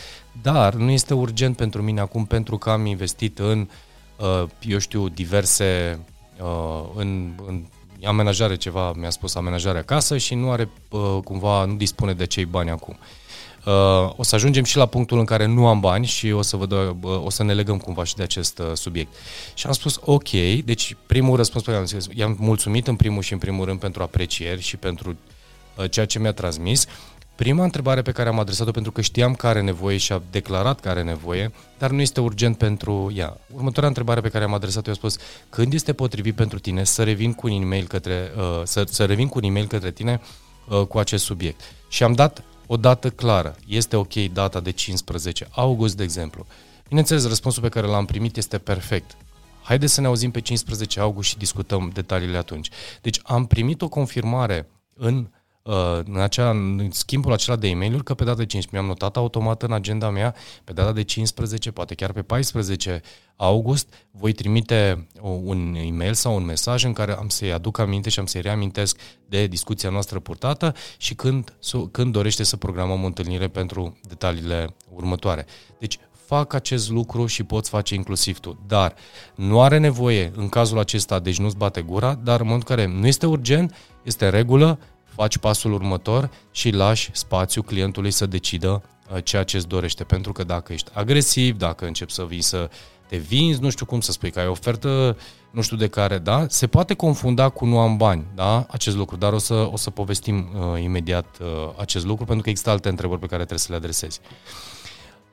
Dar 0.42 0.74
nu 0.74 0.90
este 0.90 1.14
urgent 1.14 1.56
pentru 1.56 1.82
mine 1.82 2.00
acum 2.00 2.24
pentru 2.24 2.58
că 2.58 2.70
am 2.70 2.86
investit 2.86 3.38
în, 3.38 3.58
uh, 3.58 3.66
eu 4.60 4.78
știu, 4.78 5.08
diverse, 5.08 6.00
în, 6.94 7.32
în 7.46 7.64
amenajare 8.04 8.56
ceva, 8.56 8.92
mi-a 8.92 9.10
spus 9.10 9.34
amenajare 9.34 9.78
acasă 9.78 10.16
și 10.16 10.34
nu 10.34 10.50
are 10.50 10.68
cumva, 11.24 11.64
nu 11.64 11.74
dispune 11.74 12.12
de 12.12 12.26
cei 12.26 12.44
bani 12.44 12.70
acum. 12.70 12.98
Uh, 13.68 14.12
o 14.16 14.22
să 14.22 14.34
ajungem 14.34 14.64
și 14.64 14.76
la 14.76 14.86
punctul 14.86 15.18
în 15.18 15.24
care 15.24 15.46
nu 15.46 15.66
am 15.66 15.80
bani 15.80 16.06
și 16.06 16.30
o 16.30 16.42
să, 16.42 16.56
văd, 16.56 16.72
uh, 16.72 16.90
o 17.00 17.30
să 17.30 17.42
ne 17.42 17.52
legăm 17.52 17.78
cumva 17.78 18.04
și 18.04 18.14
de 18.14 18.22
acest 18.22 18.58
uh, 18.58 18.70
subiect. 18.72 19.14
Și 19.54 19.66
am 19.66 19.72
spus, 19.72 19.98
ok, 20.04 20.30
deci 20.64 20.96
primul 21.06 21.36
răspuns 21.36 21.64
pe 21.64 21.70
care 21.70 21.82
am 21.82 21.86
zis, 21.86 22.06
i-am 22.14 22.36
mulțumit 22.40 22.86
în 22.86 22.96
primul 22.96 23.22
și 23.22 23.32
în 23.32 23.38
primul 23.38 23.64
rând 23.64 23.80
pentru 23.80 24.02
aprecieri 24.02 24.60
și 24.60 24.76
pentru 24.76 25.16
uh, 25.76 25.90
ceea 25.90 26.06
ce 26.06 26.18
mi-a 26.18 26.32
transmis. 26.32 26.86
Prima 27.38 27.64
întrebare 27.64 28.02
pe 28.02 28.12
care 28.12 28.28
am 28.28 28.38
adresat-o 28.38 28.70
pentru 28.70 28.92
că 28.92 29.00
știam 29.00 29.34
că 29.34 29.46
are 29.46 29.60
nevoie 29.60 29.96
și 29.96 30.12
a 30.12 30.22
declarat 30.30 30.80
că 30.80 30.88
are 30.88 31.02
nevoie, 31.02 31.52
dar 31.78 31.90
nu 31.90 32.00
este 32.00 32.20
urgent 32.20 32.56
pentru 32.56 33.12
ea. 33.14 33.36
Următoarea 33.54 33.88
întrebare 33.88 34.20
pe 34.20 34.28
care 34.28 34.44
am 34.44 34.54
adresat-o, 34.54 34.90
i-a 34.90 34.96
spus, 34.96 35.16
când 35.48 35.72
este 35.72 35.92
potrivit 35.92 36.34
pentru 36.34 36.58
tine 36.58 36.84
să 36.84 37.02
revin 37.02 37.32
cu 37.32 37.46
un 37.46 37.62
e-mail 37.62 37.86
către, 37.86 38.32
uh, 38.36 38.60
să, 38.64 38.84
să 38.88 39.04
revin 39.04 39.28
cu 39.28 39.38
un 39.38 39.44
e-mail 39.44 39.66
către 39.66 39.90
tine 39.90 40.20
uh, 40.68 40.82
cu 40.86 40.98
acest 40.98 41.24
subiect. 41.24 41.60
Și 41.88 42.02
am 42.02 42.12
dat 42.12 42.42
o 42.66 42.76
dată 42.76 43.10
clară. 43.10 43.56
Este 43.66 43.96
ok 43.96 44.14
data 44.14 44.60
de 44.60 44.70
15 44.70 45.48
august, 45.50 45.96
de 45.96 46.02
exemplu. 46.02 46.46
Bineînțeles, 46.88 47.26
răspunsul 47.26 47.62
pe 47.62 47.68
care 47.68 47.86
l-am 47.86 48.04
primit 48.04 48.36
este 48.36 48.58
perfect. 48.58 49.16
Haideți 49.62 49.94
să 49.94 50.00
ne 50.00 50.06
auzim 50.06 50.30
pe 50.30 50.40
15 50.40 51.00
august 51.00 51.28
și 51.28 51.38
discutăm 51.38 51.90
detaliile 51.94 52.36
atunci. 52.36 52.68
Deci 53.02 53.20
am 53.24 53.46
primit 53.46 53.82
o 53.82 53.88
confirmare 53.88 54.68
în 54.94 55.16
Uh, 55.16 55.37
în, 56.04 56.16
acea, 56.20 56.50
în 56.50 56.88
schimbul 56.92 57.32
acela 57.32 57.56
de 57.56 57.68
e 57.68 57.74
mail 57.74 58.02
că 58.02 58.14
pe 58.14 58.24
data 58.24 58.36
de 58.36 58.46
15 58.46 58.70
mi-am 58.72 58.86
notat 58.86 59.16
automat 59.16 59.62
în 59.62 59.72
agenda 59.72 60.10
mea, 60.10 60.34
pe 60.64 60.72
data 60.72 60.92
de 60.92 61.02
15, 61.02 61.70
poate 61.70 61.94
chiar 61.94 62.12
pe 62.12 62.22
14 62.22 63.00
august, 63.36 63.94
voi 64.10 64.32
trimite 64.32 65.08
un 65.20 65.74
e-mail 65.74 66.14
sau 66.14 66.34
un 66.34 66.44
mesaj 66.44 66.84
în 66.84 66.92
care 66.92 67.12
am 67.12 67.28
să-i 67.28 67.52
aduc 67.52 67.78
aminte 67.78 68.08
și 68.08 68.18
am 68.18 68.26
să-i 68.26 68.40
reamintesc 68.40 68.98
de 69.26 69.46
discuția 69.46 69.90
noastră 69.90 70.18
purtată 70.18 70.74
și 70.96 71.14
când, 71.14 71.56
când 71.90 72.12
dorește 72.12 72.42
să 72.42 72.56
programăm 72.56 73.02
o 73.02 73.06
întâlnire 73.06 73.48
pentru 73.48 73.98
detaliile 74.08 74.74
următoare. 74.94 75.46
Deci 75.78 75.98
fac 76.26 76.52
acest 76.52 76.90
lucru 76.90 77.26
și 77.26 77.42
poți 77.42 77.70
face 77.70 77.94
inclusiv 77.94 78.38
tu. 78.38 78.58
Dar 78.66 78.94
nu 79.34 79.60
are 79.60 79.78
nevoie 79.78 80.32
în 80.36 80.48
cazul 80.48 80.78
acesta, 80.78 81.18
deci 81.18 81.38
nu-ți 81.38 81.56
bate 81.56 81.80
gura, 81.80 82.14
dar 82.14 82.40
în 82.40 82.46
momentul 82.46 82.70
în 82.70 82.76
care 82.76 82.98
nu 82.98 83.06
este 83.06 83.26
urgent, 83.26 83.74
este 84.02 84.24
în 84.24 84.30
regulă, 84.30 84.78
faci 85.18 85.38
pasul 85.38 85.72
următor 85.72 86.30
și 86.50 86.70
lași 86.70 87.10
spațiu 87.12 87.62
clientului 87.62 88.10
să 88.10 88.26
decidă 88.26 88.82
uh, 89.12 89.24
ceea 89.24 89.42
ce 89.42 89.56
îți 89.56 89.68
dorește. 89.68 90.04
Pentru 90.04 90.32
că 90.32 90.44
dacă 90.44 90.72
ești 90.72 90.90
agresiv, 90.94 91.56
dacă 91.56 91.86
începi 91.86 92.12
să 92.12 92.24
vii 92.24 92.40
să 92.40 92.70
te 93.08 93.16
vinzi, 93.16 93.60
nu 93.60 93.70
știu 93.70 93.86
cum 93.86 94.00
să 94.00 94.12
spui, 94.12 94.30
că 94.30 94.38
ai 94.38 94.46
ofertă, 94.46 95.16
nu 95.50 95.60
știu 95.60 95.76
de 95.76 95.88
care, 95.88 96.18
da? 96.18 96.46
Se 96.48 96.66
poate 96.66 96.94
confunda 96.94 97.48
cu 97.48 97.64
nu 97.66 97.78
am 97.78 97.96
bani, 97.96 98.24
da? 98.34 98.66
Acest 98.70 98.96
lucru, 98.96 99.16
dar 99.16 99.32
o 99.32 99.38
să, 99.38 99.54
o 99.54 99.76
să 99.76 99.90
povestim 99.90 100.36
uh, 100.36 100.82
imediat 100.82 101.26
uh, 101.40 101.46
acest 101.76 102.04
lucru, 102.04 102.24
pentru 102.24 102.42
că 102.42 102.48
există 102.48 102.70
alte 102.70 102.88
întrebări 102.88 103.20
pe 103.20 103.26
care 103.26 103.38
trebuie 103.38 103.58
să 103.58 103.72
le 103.72 103.76
adresezi. 103.76 104.20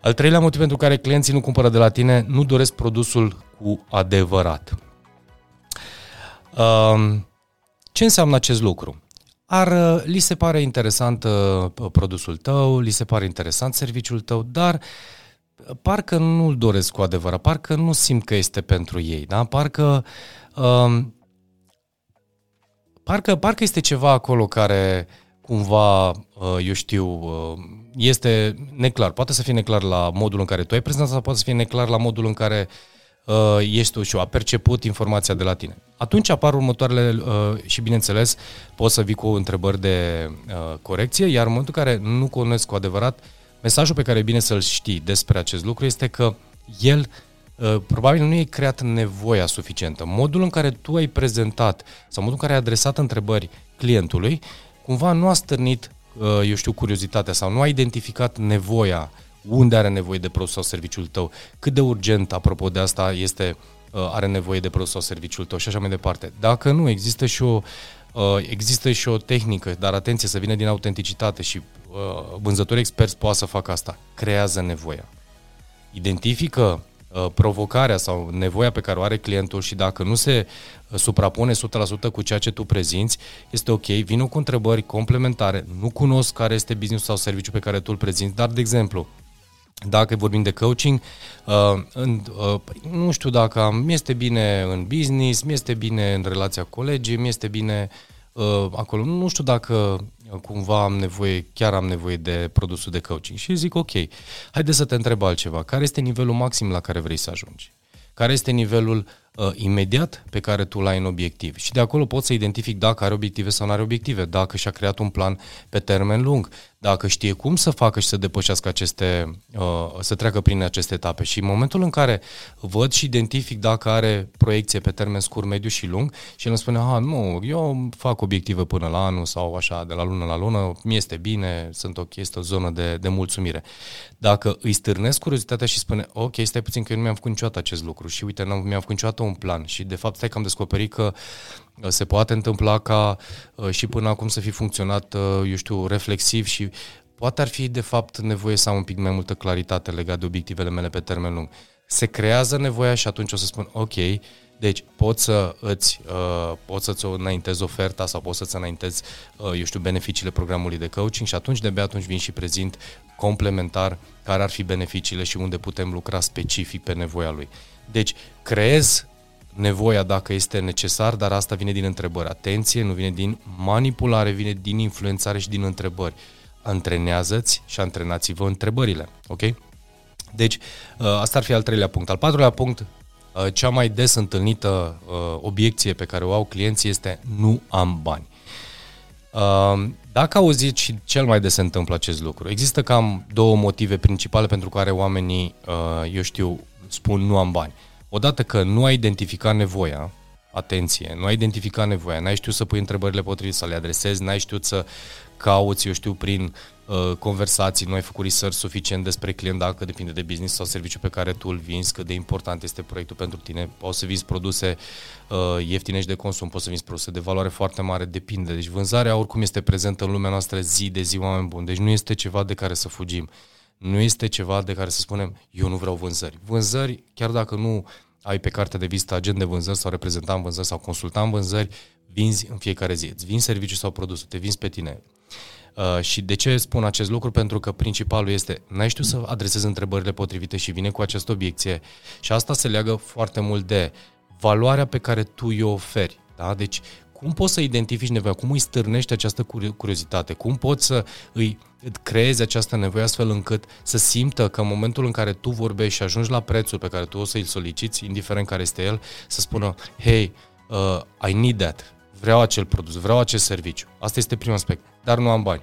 Al 0.02 0.14
treilea 0.14 0.40
motiv 0.40 0.60
pentru 0.60 0.78
care 0.78 0.98
clienții 0.98 1.34
nu 1.34 1.42
cumpără 1.42 1.70
de 1.70 1.78
la 1.78 1.90
tine, 1.90 2.26
nu 2.28 2.44
doresc 2.44 2.74
produsul 2.74 3.44
cu 3.62 3.86
adevărat. 3.90 4.76
Uh, 6.58 7.16
ce 7.92 8.04
înseamnă 8.04 8.36
acest 8.36 8.62
lucru? 8.62 9.00
Ar, 9.46 9.96
uh, 9.96 10.04
li 10.04 10.20
se 10.20 10.36
pare 10.36 10.62
interesant 10.62 11.24
uh, 11.24 11.90
produsul 11.92 12.38
tău, 12.38 12.80
li 12.80 12.90
se 12.90 13.06
pare 13.06 13.26
interesant 13.26 13.74
serviciul 13.74 14.20
tău, 14.20 14.44
dar 14.44 14.82
uh, 15.56 15.76
parcă 15.82 16.18
nu-l 16.18 16.58
doresc 16.58 16.92
cu 16.92 17.02
adevărat, 17.02 17.42
parcă 17.42 17.76
nu 17.76 17.92
simt 17.92 18.24
că 18.24 18.36
este 18.36 18.62
pentru 18.62 19.00
ei, 19.00 19.26
da? 19.26 19.44
Parcă, 19.44 20.06
um, 20.56 21.16
parcă, 23.04 23.36
parcă 23.36 23.64
este 23.64 23.80
ceva 23.80 24.12
acolo 24.12 24.48
care 24.48 25.08
cumva, 25.42 26.12
eu 26.64 26.74
știu, 26.74 27.22
este 27.96 28.56
neclar. 28.76 29.12
Poate 29.12 29.34
să 29.34 29.42
fie 29.42 29.54
neclar 29.54 29.84
la 29.84 30.10
modul 30.14 30.40
în 30.40 30.46
care 30.46 30.64
tu 30.64 30.74
ai 30.74 30.82
prezentat 30.82 31.10
sau 31.10 31.22
poate 31.22 31.38
să 31.40 31.46
fie 31.46 31.54
neclar 31.54 31.88
la 31.88 31.98
modul 31.98 32.26
în 32.26 32.34
care 32.34 32.68
uh, 32.70 32.95
uh, 33.26 33.58
ești 33.72 34.02
și 34.02 34.18
a 34.18 34.26
perceput 34.26 34.84
informația 34.84 35.34
de 35.34 35.44
la 35.44 35.54
tine. 35.54 35.78
Atunci 35.98 36.30
apar 36.30 36.54
următoarele 36.54 37.22
uh, 37.26 37.62
și, 37.66 37.82
bineînțeles, 37.82 38.36
poți 38.76 38.94
să 38.94 39.02
vii 39.02 39.14
cu 39.14 39.28
întrebări 39.28 39.82
de 39.82 40.30
uh, 40.48 40.78
corecție, 40.82 41.26
iar 41.26 41.46
în 41.46 41.52
momentul 41.52 41.74
în 41.78 41.84
care 41.84 42.00
nu 42.02 42.28
cunosc 42.28 42.66
cu 42.66 42.76
adevărat, 42.76 43.20
mesajul 43.62 43.96
pe 43.96 44.02
care 44.02 44.20
e 44.20 44.24
bine 44.24 44.40
să-l 44.40 44.62
știi 44.62 45.02
despre 45.06 45.38
acest 45.38 45.66
lucru 45.66 45.86
este 45.86 46.08
că 46.08 46.36
el 46.82 47.10
uh, 47.56 47.76
probabil 47.88 48.24
nu 48.24 48.32
ai 48.32 48.44
creat 48.44 48.82
nevoia 48.82 49.46
suficientă. 49.46 50.06
Modul 50.06 50.42
în 50.42 50.50
care 50.50 50.72
tu 50.72 50.96
ai 50.96 51.08
prezentat 51.08 51.84
sau 52.10 52.24
modul 52.24 52.38
în 52.42 52.48
care 52.48 52.54
ai 52.54 52.60
adresat 52.60 52.98
întrebări 52.98 53.50
clientului, 53.78 54.40
cumva 54.86 55.12
nu 55.12 55.28
a 55.28 55.34
stârnit, 55.34 55.92
uh, 56.18 56.28
eu 56.48 56.56
știu, 56.56 56.74
curiozitatea 56.74 57.34
sau 57.34 57.52
nu 57.52 57.62
a 57.62 57.68
identificat 57.68 58.38
nevoia 58.38 59.12
uh, 59.14 59.25
unde 59.48 59.76
are 59.76 59.90
nevoie 59.90 60.20
de 60.20 60.30
produs 60.30 60.52
sau 60.52 60.64
serviciul 60.64 61.08
tău, 61.08 61.32
cât 61.60 61.74
de 61.74 61.82
urgent, 61.82 62.34
apropo 62.34 62.70
de 62.70 62.80
asta, 62.80 63.12
este 63.12 63.58
uh, 63.92 64.10
are 64.12 64.28
nevoie 64.28 64.60
de 64.60 64.70
produs 64.70 64.90
sau 64.90 65.02
serviciul 65.02 65.46
tău 65.46 65.58
și 65.58 65.68
așa 65.68 65.80
mai 65.80 65.90
departe. 65.90 66.34
Dacă 66.40 66.72
nu, 66.72 66.90
există 66.90 67.26
și 67.26 67.44
o 67.44 67.62
uh, 68.14 68.24
există 68.50 68.92
și 68.92 69.08
o 69.08 69.18
tehnică, 69.18 69.76
dar 69.80 69.94
atenție, 69.94 70.28
să 70.28 70.40
vină 70.40 70.56
din 70.56 70.68
autenticitate 70.68 71.42
și 71.42 71.62
uh, 71.92 72.38
vânzători 72.42 72.80
experți 72.80 73.18
poate 73.18 73.38
să 73.38 73.46
facă 73.46 73.72
asta. 73.72 73.98
Creează 74.14 74.62
nevoia. 74.62 75.06
Identifică 75.92 76.84
provocarea 77.34 77.98
sau 77.98 78.30
nevoia 78.32 78.70
pe 78.70 78.80
care 78.80 79.00
o 79.00 79.02
are 79.02 79.18
clientul 79.18 79.62
și 79.62 79.76
dacă 79.76 80.04
nu 80.04 80.16
se 80.16 80.48
suprapune 80.96 81.52
100% 81.54 81.56
cu 82.12 82.22
ceea 82.22 82.40
ce 82.40 82.52
tu 82.52 82.64
prezinți, 82.64 83.18
este 83.50 83.72
ok, 83.72 83.86
vină 83.86 84.26
cu 84.26 84.38
întrebări 84.38 84.86
complementare, 84.86 85.66
nu 85.80 85.90
cunosc 85.90 86.34
care 86.34 86.54
este 86.54 86.74
business 86.74 87.06
sau 87.06 87.16
serviciu 87.16 87.52
pe 87.52 87.60
care 87.60 87.80
tu 87.80 87.92
îl 87.92 87.98
prezinți, 87.98 88.36
dar, 88.36 88.50
de 88.50 88.60
exemplu, 88.60 89.08
dacă 89.84 90.16
vorbim 90.16 90.44
de 90.44 90.52
coaching, 90.52 91.02
uh, 91.46 91.84
în, 91.94 92.22
uh, 92.54 92.60
nu 92.92 93.12
știu 93.12 93.30
dacă 93.30 93.72
mi 93.84 93.94
este 93.94 94.14
bine 94.14 94.62
în 94.62 94.84
business, 94.84 95.42
mi 95.42 95.54
este 95.54 95.74
bine 95.74 96.14
în 96.14 96.24
relația 96.28 96.64
cu 96.64 96.70
colegii, 96.70 97.18
mi 97.18 97.28
este 97.28 97.48
bine 97.48 97.90
uh, 98.32 98.66
acolo. 98.76 99.06
Nu 99.06 99.28
știu 99.28 99.44
dacă 99.44 100.06
cumva 100.42 100.84
am 100.84 100.94
nevoie, 100.98 101.46
chiar 101.54 101.74
am 101.74 101.86
nevoie 101.86 102.18
de 102.18 102.50
produsul 102.54 102.92
de 102.92 103.00
coaching. 103.00 103.38
Și 103.38 103.56
zic, 103.56 103.76
ok, 103.76 103.92
haide 104.52 104.72
să 104.72 104.86
te 104.86 104.96
întreb 104.96 105.22
altceva. 105.22 105.64
Care 105.64 105.84
este 105.84 106.02
nivelul 106.02 106.34
maxim 106.34 106.70
la 106.70 106.80
care 106.80 107.00
vrei 107.00 107.18
să 107.18 107.30
ajungi? 107.30 107.72
Care 108.14 108.34
este 108.34 108.52
nivelul 108.52 108.98
uh, 108.98 109.25
imediat 109.54 110.24
pe 110.30 110.40
care 110.40 110.66
tu 110.66 110.80
l-ai 110.80 110.98
în 110.98 111.06
obiectiv? 111.06 111.56
Și 111.56 111.72
de 111.72 111.80
acolo 111.80 112.06
poți 112.06 112.28
să 112.28 112.34
identific 112.34 112.78
dacă 112.78 113.04
are 113.04 113.14
obiective 113.14 113.50
sau 113.50 113.68
nu 113.68 113.74
are 113.74 113.82
obiective, 113.82 114.26
dacă 114.26 114.58
și-a 114.58 114.72
creat 114.72 115.00
un 115.00 115.10
plan 115.10 115.40
pe 115.70 115.80
termen 115.80 116.22
lung, 116.22 116.50
dacă 116.86 117.08
știe 117.08 117.32
cum 117.32 117.56
să 117.56 117.70
facă 117.70 118.00
și 118.00 118.08
să 118.08 118.18
depășească 118.18 118.68
aceste, 118.68 119.40
uh, 119.58 119.64
să 120.00 120.16
treacă 120.16 120.42
prin 120.42 120.62
aceste 120.62 120.94
etape. 120.94 121.24
Și 121.24 121.40
în 121.40 121.46
momentul 121.46 121.82
în 121.82 121.90
care 121.90 122.22
văd 122.60 122.92
și 122.92 123.06
identific 123.06 123.60
dacă 123.60 123.90
are 123.90 124.30
proiecție 124.38 124.80
pe 124.80 124.92
termen 124.92 125.20
scurt, 125.20 125.48
mediu 125.48 125.70
și 125.70 125.88
lung 125.88 126.14
și 126.36 126.46
el 126.46 126.52
îmi 126.52 126.58
spune, 126.58 126.78
aha, 126.78 127.00
nu, 127.00 127.40
eu 127.44 127.90
fac 127.98 128.22
obiective 128.22 128.64
până 128.64 128.88
la 128.88 129.06
anul 129.06 129.26
sau 129.26 129.56
așa, 129.56 129.84
de 129.84 129.94
la 129.94 130.04
lună 130.04 130.26
la 130.26 130.38
lună, 130.38 130.72
mi 130.84 130.96
este 130.96 131.18
bine, 131.18 131.70
sunt 131.72 131.98
ok, 131.98 132.16
este 132.16 132.40
o 132.40 132.42
zonă 132.42 132.70
de, 132.70 132.98
de 132.98 133.08
mulțumire. 133.08 133.64
Dacă 134.18 134.58
îi 134.62 134.74
stârnesc 134.74 135.20
curiozitatea 135.20 135.68
și 135.68 135.78
spune, 135.78 136.08
ok, 136.14 136.36
stai 136.44 136.62
puțin 136.62 136.84
că 136.84 136.92
eu 136.92 136.98
nu 136.98 137.04
mi-am 137.04 137.16
făcut 137.16 137.30
niciodată 137.30 137.60
acest 137.60 137.84
lucru 137.84 138.08
și 138.08 138.24
uite, 138.24 138.44
nu 138.44 138.54
mi-am 138.54 138.80
făcut 138.80 138.90
niciodată 138.90 139.24
un 139.26 139.34
plan 139.34 139.66
și 139.66 139.84
de 139.84 139.96
fapt 139.96 140.16
stai 140.16 140.30
că 140.30 140.38
am 140.38 140.44
descoperit 140.44 140.94
că 140.94 141.14
se 141.88 142.06
poate 142.06 142.34
întâmpla 142.34 142.80
ca 142.80 143.18
uh, 143.56 143.70
și 143.70 143.88
până 143.88 144.10
acum 144.10 144.28
să 144.28 144.40
fi 144.40 144.50
funcționat, 144.50 145.14
uh, 145.14 145.22
eu 145.50 145.56
știu, 145.56 145.88
reflexiv 145.88 146.46
și 146.46 146.70
poate 147.16 147.42
ar 147.42 147.48
fi 147.48 147.68
de 147.68 147.82
fapt 147.82 148.18
nevoie 148.20 148.56
să 148.56 148.70
am 148.70 148.76
un 148.76 148.84
pic 148.84 148.98
mai 148.98 149.12
multă 149.12 149.34
claritate 149.34 149.92
legat 149.92 150.20
de 150.20 150.26
obiectivele 150.26 150.70
mele 150.70 150.90
pe 150.90 151.00
termen 151.00 151.34
lung. 151.34 151.50
Se 151.88 152.06
creează 152.06 152.58
nevoia 152.58 152.96
și 152.96 153.08
atunci 153.08 153.32
o 153.32 153.36
să 153.36 153.46
spun, 153.46 153.70
ok, 153.72 153.94
deci 154.60 154.84
poți 154.96 155.24
să 155.24 155.56
îți, 155.60 156.00
uh, 156.08 156.58
poți 156.66 156.86
să-ți 156.86 157.06
înaintezi 157.06 157.64
oferta 157.64 158.06
sau 158.06 158.22
poți 158.22 158.38
să-ți 158.38 158.56
înaintezi, 158.56 159.04
uh, 159.38 159.52
eu 159.58 159.64
știu, 159.64 159.80
beneficiile 159.80 160.32
programului 160.32 160.78
de 160.78 160.88
coaching 160.88 161.28
și 161.28 161.36
atunci 161.36 161.60
de 161.60 161.82
atunci 161.82 162.04
vin 162.04 162.18
și 162.18 162.32
prezint 162.32 162.78
complementar 163.18 163.98
care 164.24 164.44
ar 164.44 164.50
fi 164.50 164.64
beneficiile 164.64 165.24
și 165.24 165.38
unde 165.38 165.58
putem 165.58 165.92
lucra 165.92 166.20
specific 166.20 166.84
pe 166.84 166.94
nevoia 166.94 167.32
lui. 167.32 167.48
Deci 167.92 168.14
creez 168.42 169.06
nevoia 169.56 170.04
dacă 170.04 170.34
este 170.34 170.60
necesar, 170.60 171.16
dar 171.16 171.32
asta 171.32 171.56
vine 171.56 171.72
din 171.72 171.84
întrebări. 171.84 172.30
Atenție, 172.30 172.84
nu 172.84 172.94
vine 172.94 173.10
din 173.10 173.40
manipulare, 173.58 174.32
vine 174.32 174.54
din 174.62 174.78
influențare 174.78 175.40
și 175.40 175.50
din 175.50 175.64
întrebări. 175.64 176.14
Antrenează-ți 176.62 177.62
și 177.66 177.80
antrenați-vă 177.80 178.46
întrebările, 178.46 179.10
ok? 179.28 179.42
Deci, 180.36 180.58
ă, 181.00 181.20
asta 181.20 181.38
ar 181.38 181.44
fi 181.44 181.54
al 181.54 181.64
treilea 181.64 181.88
punct. 181.88 182.10
Al 182.10 182.18
patrulea 182.18 182.50
punct, 182.50 182.80
uh, 182.80 183.54
cea 183.54 183.70
mai 183.70 183.90
des 183.90 184.14
întâlnită 184.14 185.02
uh, 185.06 185.40
obiecție 185.42 185.94
pe 185.94 186.06
care 186.06 186.24
o 186.24 186.34
au 186.34 186.46
clienții 186.46 186.90
este 186.90 187.20
nu 187.38 187.62
am 187.70 188.00
bani. 188.02 188.28
Uh, 189.32 189.90
dacă 190.12 190.38
auziți 190.38 190.82
și 190.82 191.00
cel 191.04 191.26
mai 191.26 191.40
des 191.40 191.54
se 191.54 191.62
întâmplă 191.62 191.96
acest 191.96 192.22
lucru, 192.22 192.50
există 192.50 192.84
cam 192.84 193.26
două 193.34 193.56
motive 193.56 193.98
principale 193.98 194.48
pentru 194.48 194.70
care 194.70 194.92
oamenii, 194.92 195.56
uh, 195.68 196.14
eu 196.14 196.22
știu, 196.22 196.60
spun 196.88 197.22
nu 197.22 197.38
am 197.38 197.52
bani. 197.52 197.74
Odată 198.16 198.44
că 198.44 198.64
nu 198.64 198.86
ai 198.86 198.94
identificat 198.94 199.56
nevoia, 199.56 200.12
atenție, 200.52 201.16
nu 201.18 201.26
ai 201.26 201.34
identificat 201.34 201.88
nevoia, 201.88 202.20
n-ai 202.20 202.36
știut 202.36 202.56
să 202.56 202.66
pui 202.66 202.80
întrebările 202.80 203.22
potrivite, 203.22 203.58
să 203.58 203.66
le 203.66 203.76
adresezi, 203.76 204.24
n-ai 204.24 204.40
știut 204.40 204.66
să 204.66 204.86
cauți, 205.38 205.88
eu 205.88 205.94
știu, 205.94 206.14
prin 206.14 206.56
uh, 206.86 207.16
conversații, 207.20 207.86
nu 207.86 207.94
ai 207.94 208.02
făcut 208.02 208.24
research 208.24 208.56
suficient 208.56 209.04
despre 209.04 209.34
client, 209.34 209.60
dacă 209.60 209.86
depinde 209.86 210.12
de 210.12 210.22
business 210.22 210.54
sau 210.54 210.66
serviciu 210.66 211.00
pe 211.00 211.10
care 211.10 211.34
tu 211.34 211.50
îl 211.50 211.58
vinzi, 211.58 211.94
cât 211.94 212.06
de 212.06 212.14
important 212.14 212.64
este 212.64 212.82
proiectul 212.82 213.16
pentru 213.16 213.40
tine. 213.40 213.70
Poți 213.78 214.00
să 214.00 214.06
vinzi 214.06 214.26
produse 214.26 214.78
uh, 215.30 215.66
ieftine 215.68 216.00
și 216.02 216.08
de 216.08 216.16
consum, 216.16 216.50
poți 216.50 216.64
să 216.64 216.70
vinzi 216.70 216.84
produse 216.84 217.12
de 217.12 217.20
valoare 217.20 217.50
foarte 217.50 217.82
mare, 217.82 218.06
depinde. 218.06 218.54
Deci 218.54 218.68
vânzarea 218.68 219.16
oricum 219.16 219.42
este 219.42 219.62
prezentă 219.62 220.06
în 220.06 220.12
lumea 220.12 220.30
noastră 220.30 220.60
zi 220.60 220.90
de 220.90 221.02
zi, 221.02 221.18
oameni 221.18 221.48
buni. 221.48 221.66
Deci 221.66 221.78
nu 221.78 221.90
este 221.90 222.14
ceva 222.14 222.44
de 222.44 222.54
care 222.54 222.74
să 222.74 222.88
fugim. 222.88 223.30
Nu 223.78 224.00
este 224.00 224.28
ceva 224.28 224.62
de 224.62 224.74
care 224.74 224.90
să 224.90 225.00
spunem, 225.00 225.38
eu 225.50 225.68
nu 225.68 225.76
vreau 225.78 225.96
vânzări. 225.96 226.40
Vânzări, 226.46 227.04
chiar 227.14 227.30
dacă 227.30 227.56
nu 227.56 227.86
ai 228.26 228.40
pe 228.40 228.50
carte 228.50 228.78
de 228.78 228.86
vizită 228.86 229.16
agent 229.16 229.38
de 229.38 229.44
vânzări 229.44 229.78
sau 229.78 229.92
reprezentant 229.92 230.44
vânzări 230.44 230.68
sau 230.68 230.78
consultant 230.78 231.32
vânzări, 231.32 231.70
vinzi 232.12 232.48
în 232.50 232.58
fiecare 232.58 232.94
zi. 232.94 233.06
Îți 233.06 233.26
vinzi 233.26 233.46
serviciu 233.46 233.76
sau 233.76 233.92
produsul, 233.92 234.28
te 234.30 234.38
vinzi 234.38 234.58
pe 234.58 234.70
tine. 234.70 235.02
Uh, 235.76 236.02
și 236.02 236.22
de 236.22 236.34
ce 236.34 236.58
spun 236.58 236.84
acest 236.84 237.10
lucru? 237.10 237.32
Pentru 237.32 237.60
că 237.60 237.72
principalul 237.72 238.30
este, 238.30 238.62
n-ai 238.68 238.90
știut 238.90 239.08
să 239.08 239.24
adresezi 239.26 239.66
întrebările 239.66 240.12
potrivite 240.12 240.58
și 240.58 240.72
vine 240.72 240.90
cu 240.90 241.02
această 241.02 241.32
obiecție 241.32 241.82
și 242.20 242.32
asta 242.32 242.54
se 242.54 242.68
leagă 242.68 242.96
foarte 242.96 243.40
mult 243.40 243.68
de 243.68 243.92
valoarea 244.40 244.86
pe 244.86 244.98
care 244.98 245.24
tu 245.24 245.48
o 245.62 245.72
oferi. 245.72 246.20
Da? 246.36 246.54
Deci, 246.54 246.82
cum 247.18 247.32
poți 247.32 247.54
să 247.54 247.62
identifici 247.62 248.10
nevoia? 248.10 248.34
Cum 248.34 248.52
îi 248.52 248.60
stârnești 248.60 249.14
această 249.14 249.46
curiozitate? 249.78 250.34
Cum 250.34 250.56
poți 250.56 250.86
să 250.86 251.06
îi 251.34 251.58
creezi 252.04 252.42
această 252.42 252.76
nevoie 252.76 253.04
astfel 253.04 253.30
încât 253.30 253.64
să 253.84 253.98
simtă 253.98 254.48
că 254.48 254.62
în 254.62 254.68
momentul 254.68 255.06
în 255.06 255.12
care 255.12 255.34
tu 255.34 255.50
vorbești 255.50 255.94
și 255.94 256.04
ajungi 256.04 256.30
la 256.30 256.40
prețul 256.40 256.78
pe 256.78 256.88
care 256.88 257.06
tu 257.06 257.18
o 257.18 257.26
să-l 257.26 257.44
soliciți, 257.44 258.06
indiferent 258.06 258.48
care 258.48 258.62
este 258.62 258.84
el, 258.84 259.02
să 259.28 259.42
spună, 259.42 259.76
hey, 260.00 260.32
uh, 260.70 261.30
I 261.30 261.34
need 261.34 261.58
that, 261.58 261.96
vreau 262.20 262.42
acel 262.42 262.66
produs, 262.66 262.96
vreau 262.96 263.20
acest 263.20 263.46
serviciu. 263.46 263.88
Asta 264.00 264.20
este 264.20 264.36
primul 264.36 264.58
aspect, 264.58 264.86
dar 265.04 265.18
nu 265.18 265.30
am 265.30 265.44
bani. 265.44 265.62